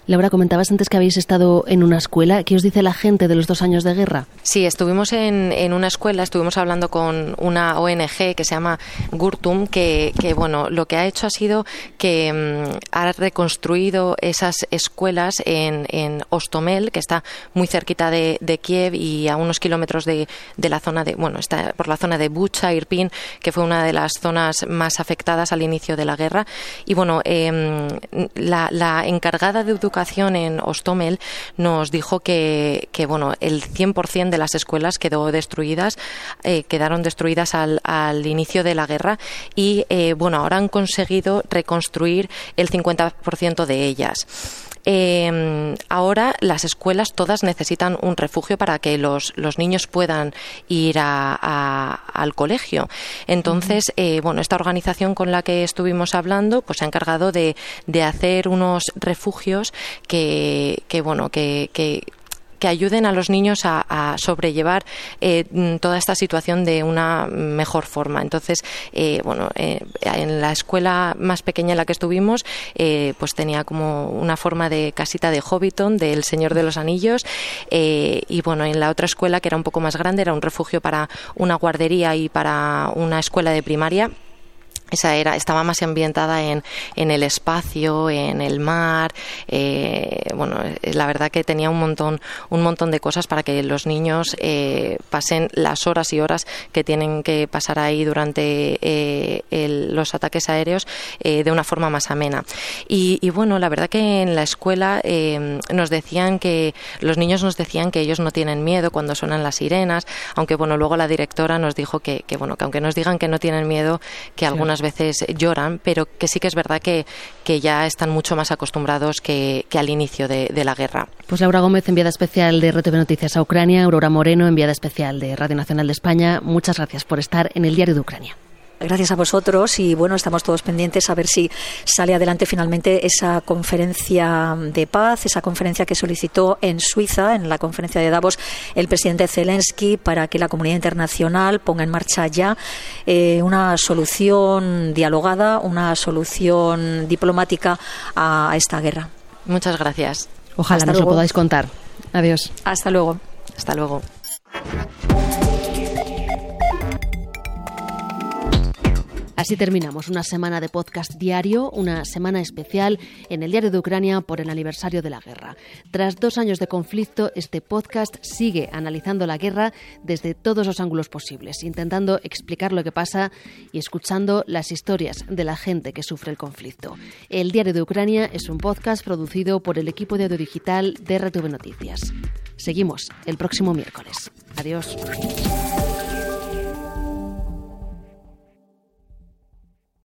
Laura, 0.11 0.29
comentabas 0.29 0.69
antes 0.71 0.89
que 0.89 0.97
habéis 0.97 1.15
estado 1.15 1.63
en 1.67 1.83
una 1.83 1.97
escuela. 1.97 2.43
¿Qué 2.43 2.57
os 2.57 2.63
dice 2.63 2.81
la 2.81 2.91
gente 2.91 3.29
de 3.29 3.35
los 3.35 3.47
dos 3.47 3.61
años 3.61 3.85
de 3.85 3.93
guerra? 3.93 4.25
Sí, 4.43 4.65
estuvimos 4.65 5.13
en, 5.13 5.71
una 5.71 5.87
escuela, 5.87 6.21
estuvimos 6.21 6.57
hablando 6.57 6.89
con 6.91 7.33
una 7.37 7.79
ONG 7.79 8.35
que 8.35 8.43
se 8.43 8.53
llama 8.53 8.77
Gurtum, 9.13 9.67
que, 9.67 10.11
bueno, 10.35 10.69
lo 10.69 10.85
que 10.85 10.97
ha 10.97 11.05
hecho 11.05 11.27
ha 11.27 11.29
sido 11.29 11.65
que 11.97 12.33
mm, 12.33 12.79
ha 12.91 13.13
reconstruido 13.13 14.17
esas 14.19 14.67
escuelas 14.69 15.35
en, 15.45 16.25
Ostomel, 16.27 16.91
que 16.91 16.99
está 16.99 17.23
muy 17.53 17.67
cerquita 17.67 18.11
de, 18.11 18.59
Kiev 18.61 18.95
y 18.95 19.29
a 19.29 19.37
unos 19.37 19.61
kilómetros 19.61 20.03
de, 20.03 20.27
la 20.57 20.81
zona 20.81 21.05
de, 21.05 21.15
bueno, 21.15 21.39
está 21.39 21.71
por 21.77 21.87
la 21.87 21.95
zona 21.95 22.17
de 22.17 22.27
Bucha, 22.27 22.73
Irpin, 22.73 23.09
que 23.39 23.53
fue 23.53 23.63
una 23.63 23.85
de 23.85 23.93
las 23.93 24.11
zonas 24.19 24.65
más 24.67 24.99
afectadas 24.99 25.53
al 25.53 25.61
inicio 25.61 25.95
de 25.95 26.03
la 26.03 26.17
guerra. 26.17 26.45
Y 26.83 26.95
bueno, 26.95 27.21
eh, 27.23 27.87
la, 28.35 28.67
la 28.71 29.07
encargada 29.07 29.63
de 29.63 29.71
educación 29.71 30.00
en 30.35 30.59
Ostomel 30.59 31.19
nos 31.57 31.91
dijo 31.91 32.19
que, 32.19 32.89
que 32.91 33.05
bueno, 33.05 33.33
el 33.39 33.63
100% 33.63 34.29
de 34.29 34.37
las 34.37 34.55
escuelas 34.55 34.97
quedó 34.97 35.31
destruidas, 35.31 35.97
eh, 36.43 36.63
quedaron 36.63 37.03
destruidas 37.03 37.55
al, 37.55 37.79
al, 37.83 38.25
inicio 38.25 38.63
de 38.63 38.75
la 38.75 38.87
guerra 38.87 39.19
y, 39.55 39.85
eh, 39.89 40.13
bueno, 40.13 40.37
ahora 40.37 40.57
han 40.57 40.67
conseguido 40.67 41.43
reconstruir 41.49 42.29
el 42.57 42.69
50% 42.69 43.65
de 43.65 43.85
ellas. 43.85 44.27
Em, 44.85 45.75
ahora 45.89 46.33
las 46.39 46.63
escuelas 46.63 47.13
todas 47.13 47.43
necesitan 47.43 47.97
un 48.01 48.17
refugio 48.17 48.57
para 48.57 48.79
que 48.79 48.97
los, 48.97 49.33
los 49.35 49.57
niños 49.57 49.87
puedan 49.87 50.33
ir 50.67 50.97
al 50.99 52.35
colegio. 52.35 52.89
Entonces, 53.27 53.91
eh, 53.95 54.21
bueno, 54.21 54.41
esta 54.41 54.55
organización 54.55 55.15
con 55.15 55.31
la 55.31 55.43
que 55.43 55.63
estuvimos 55.63 56.15
hablando, 56.15 56.61
pues 56.61 56.79
se 56.79 56.85
ha 56.85 56.87
encargado 56.87 57.31
de, 57.31 57.55
de 57.87 58.03
hacer 58.03 58.47
unos 58.47 58.83
refugios 58.95 59.73
que, 60.07 60.83
que 60.87 61.01
bueno, 61.01 61.29
que, 61.29 61.69
que 61.73 62.03
que 62.61 62.67
ayuden 62.67 63.07
a 63.07 63.11
los 63.11 63.29
niños 63.31 63.61
a, 63.65 64.15
sobrellevar 64.17 64.83
eh, 65.19 65.45
mm, 65.49 65.77
toda 65.77 65.97
esta 65.97 66.13
situación 66.13 66.63
de 66.63 66.83
una 66.83 67.25
mejor 67.25 67.85
forma. 67.85 68.21
Entonces, 68.21 68.59
eh, 68.93 69.19
bueno, 69.23 69.49
eh, 69.55 69.79
en 70.03 70.39
la 70.41 70.51
escuela 70.51 71.15
más 71.17 71.41
pequeña 71.41 71.71
en 71.71 71.77
la 71.77 71.85
que 71.85 71.93
estuvimos, 71.93 72.45
pues 73.17 73.33
tenía 73.33 73.63
como 73.63 74.09
una 74.09 74.37
forma 74.37 74.69
de 74.69 74.93
casita 74.93 75.31
de 75.31 75.41
Hobbiton, 75.41 75.97
del 75.97 76.23
Señor 76.23 76.53
de 76.53 76.63
los 76.63 76.77
Anillos, 76.77 77.25
y 77.71 78.41
bueno, 78.43 78.65
en 78.65 78.79
la 78.79 78.91
otra 78.91 79.05
escuela, 79.05 79.39
que 79.39 79.49
era 79.49 79.57
un 79.57 79.63
poco 79.63 79.79
más 79.79 79.95
grande, 79.95 80.21
era 80.21 80.33
un 80.33 80.41
refugio 80.41 80.81
para 80.81 81.09
una 81.35 81.55
guardería 81.55 82.15
y 82.15 82.29
para 82.29 82.91
una 82.95 83.19
escuela 83.19 83.51
de 83.51 83.63
primaria 83.63 84.11
esa 84.91 85.15
era 85.15 85.35
estaba 85.35 85.63
más 85.63 85.81
ambientada 85.81 86.43
en, 86.43 86.63
en 86.95 87.11
el 87.11 87.23
espacio 87.23 88.09
en 88.09 88.41
el 88.41 88.59
mar 88.59 89.11
eh, 89.47 90.21
bueno 90.35 90.61
eh, 90.63 90.93
la 90.93 91.07
verdad 91.07 91.31
que 91.31 91.43
tenía 91.43 91.69
un 91.69 91.79
montón 91.79 92.21
un 92.49 92.61
montón 92.61 92.91
de 92.91 92.99
cosas 92.99 93.25
para 93.27 93.41
que 93.41 93.63
los 93.63 93.87
niños 93.87 94.35
eh, 94.39 94.97
pasen 95.09 95.47
las 95.53 95.87
horas 95.87 96.11
y 96.13 96.19
horas 96.19 96.45
que 96.71 96.83
tienen 96.83 97.23
que 97.23 97.47
pasar 97.47 97.79
ahí 97.79 98.03
durante 98.03 98.79
los 99.51 100.13
ataques 100.13 100.49
aéreos 100.49 100.87
de 101.23 101.51
una 101.51 101.63
forma 101.63 101.89
más 101.89 102.11
amena. 102.11 102.43
Y, 102.87 103.29
bueno 103.31 103.59
la 103.59 103.69
verdad 103.69 103.89
que 103.89 104.21
en 104.21 104.35
la 104.35 104.43
escuela 104.43 105.01
nos 105.71 105.89
decían 105.89 106.37
que 106.39 106.73
los 106.99 107.17
niños 107.17 107.43
nos 107.43 107.55
decían 107.55 107.91
que 107.91 108.01
ellos 108.01 108.19
no 108.19 108.31
tienen 108.31 108.63
miedo 108.63 108.91
cuando 108.91 109.15
suenan 109.15 109.43
las 109.43 109.55
sirenas 109.55 110.05
aunque 110.35 110.55
bueno 110.55 110.75
luego 110.75 110.97
la 110.97 111.07
directora 111.07 111.59
nos 111.59 111.75
dijo 111.75 111.99
que, 111.99 112.23
que 112.27 112.35
bueno 112.35 112.57
que 112.57 112.65
aunque 112.65 112.81
nos 112.81 112.95
digan 112.95 113.19
que 113.19 113.29
no 113.29 113.39
tienen 113.39 113.67
miedo 113.67 114.01
que 114.35 114.45
algunas 114.45 114.80
veces 114.81 115.25
lloran, 115.37 115.79
pero 115.83 116.07
que 116.17 116.27
sí 116.27 116.39
que 116.39 116.47
es 116.47 116.55
verdad 116.55 116.81
que, 116.81 117.05
que 117.43 117.59
ya 117.59 117.85
están 117.85 118.09
mucho 118.09 118.35
más 118.35 118.51
acostumbrados 118.51 119.21
que, 119.21 119.65
al 119.73 119.89
inicio 119.89 120.27
de, 120.27 120.49
de, 120.53 120.63
la 120.63 120.75
guerra. 120.75 121.07
Pues 121.27 121.41
Laura 121.41 121.59
Gómez, 121.59 121.87
enviada 121.89 122.09
especial 122.09 122.61
de 122.61 122.71
RTV 122.71 122.93
Noticias 122.93 123.37
a 123.37 123.41
Ucrania, 123.41 123.83
Aurora 123.83 124.09
Moreno, 124.09 124.47
enviada 124.47 124.71
especial 124.71 125.19
de 125.19 125.35
Radio 125.35 125.55
Nacional 125.55 125.87
de 125.87 125.93
España, 125.93 126.41
muchas 126.41 126.77
gracias 126.77 127.05
por 127.05 127.19
estar 127.19 127.49
en 127.53 127.65
el 127.65 127.75
Diario 127.75 127.95
de 127.95 128.01
Ucrania. 128.01 128.35
Gracias 128.81 129.11
a 129.11 129.15
vosotros 129.15 129.77
y 129.79 129.93
bueno, 129.93 130.15
estamos 130.15 130.43
todos 130.43 130.63
pendientes 130.63 131.09
a 131.09 131.15
ver 131.15 131.27
si 131.27 131.51
sale 131.85 132.15
adelante 132.15 132.47
finalmente 132.47 133.05
esa 133.05 133.41
conferencia 133.41 134.57
de 134.57 134.87
paz, 134.87 135.25
esa 135.27 135.41
conferencia 135.41 135.85
que 135.85 135.93
solicitó 135.93 136.57
en 136.61 136.79
Suiza, 136.79 137.35
en 137.35 137.47
la 137.47 137.59
conferencia 137.59 138.01
de 138.01 138.09
Davos, 138.09 138.39
el 138.73 138.87
presidente 138.87 139.27
Zelensky 139.27 139.97
para 139.97 140.27
que 140.27 140.39
la 140.39 140.49
comunidad 140.49 140.75
internacional 140.75 141.59
ponga 141.59 141.83
en 141.83 141.91
marcha 141.91 142.25
ya 142.27 142.57
eh, 143.05 143.41
una 143.43 143.77
solución 143.77 144.93
dialogada, 144.95 145.59
una 145.59 145.95
solución 145.95 147.07
diplomática 147.07 147.79
a 148.15 148.53
esta 148.55 148.81
guerra. 148.81 149.09
Muchas 149.45 149.77
gracias. 149.77 150.27
Ojalá 150.55 150.85
nos 150.85 150.99
lo 150.99 151.05
podáis 151.05 151.33
contar. 151.33 151.67
Adiós. 152.13 152.51
Hasta 152.63 152.89
luego. 152.89 153.19
Hasta 153.55 153.75
luego. 153.75 154.01
Así 159.41 159.57
terminamos 159.57 160.07
una 160.07 160.21
semana 160.21 160.61
de 160.61 160.69
podcast 160.69 161.15
diario, 161.15 161.71
una 161.71 162.05
semana 162.05 162.41
especial 162.41 162.99
en 163.27 163.41
el 163.41 163.49
Diario 163.49 163.71
de 163.71 163.79
Ucrania 163.79 164.21
por 164.21 164.39
el 164.39 164.51
aniversario 164.51 165.01
de 165.01 165.09
la 165.09 165.19
guerra. 165.19 165.57
Tras 165.89 166.17
dos 166.17 166.37
años 166.37 166.59
de 166.59 166.67
conflicto, 166.67 167.31
este 167.33 167.59
podcast 167.59 168.17
sigue 168.21 168.69
analizando 168.71 169.25
la 169.25 169.39
guerra 169.39 169.73
desde 170.03 170.35
todos 170.35 170.67
los 170.67 170.79
ángulos 170.79 171.09
posibles, 171.09 171.63
intentando 171.63 172.19
explicar 172.21 172.71
lo 172.71 172.83
que 172.83 172.91
pasa 172.91 173.31
y 173.71 173.79
escuchando 173.79 174.43
las 174.45 174.71
historias 174.71 175.25
de 175.27 175.43
la 175.43 175.57
gente 175.57 175.91
que 175.91 176.03
sufre 176.03 176.29
el 176.29 176.37
conflicto. 176.37 176.95
El 177.27 177.49
Diario 177.49 177.73
de 177.73 177.81
Ucrania 177.81 178.25
es 178.31 178.47
un 178.47 178.59
podcast 178.59 179.03
producido 179.03 179.61
por 179.61 179.79
el 179.79 179.87
equipo 179.87 180.19
de 180.19 180.25
audio 180.25 180.37
digital 180.37 180.93
de 181.01 181.17
RTV 181.17 181.49
Noticias. 181.49 182.13
Seguimos 182.57 183.09
el 183.25 183.37
próximo 183.37 183.73
miércoles. 183.73 184.29
Adiós. 184.55 184.95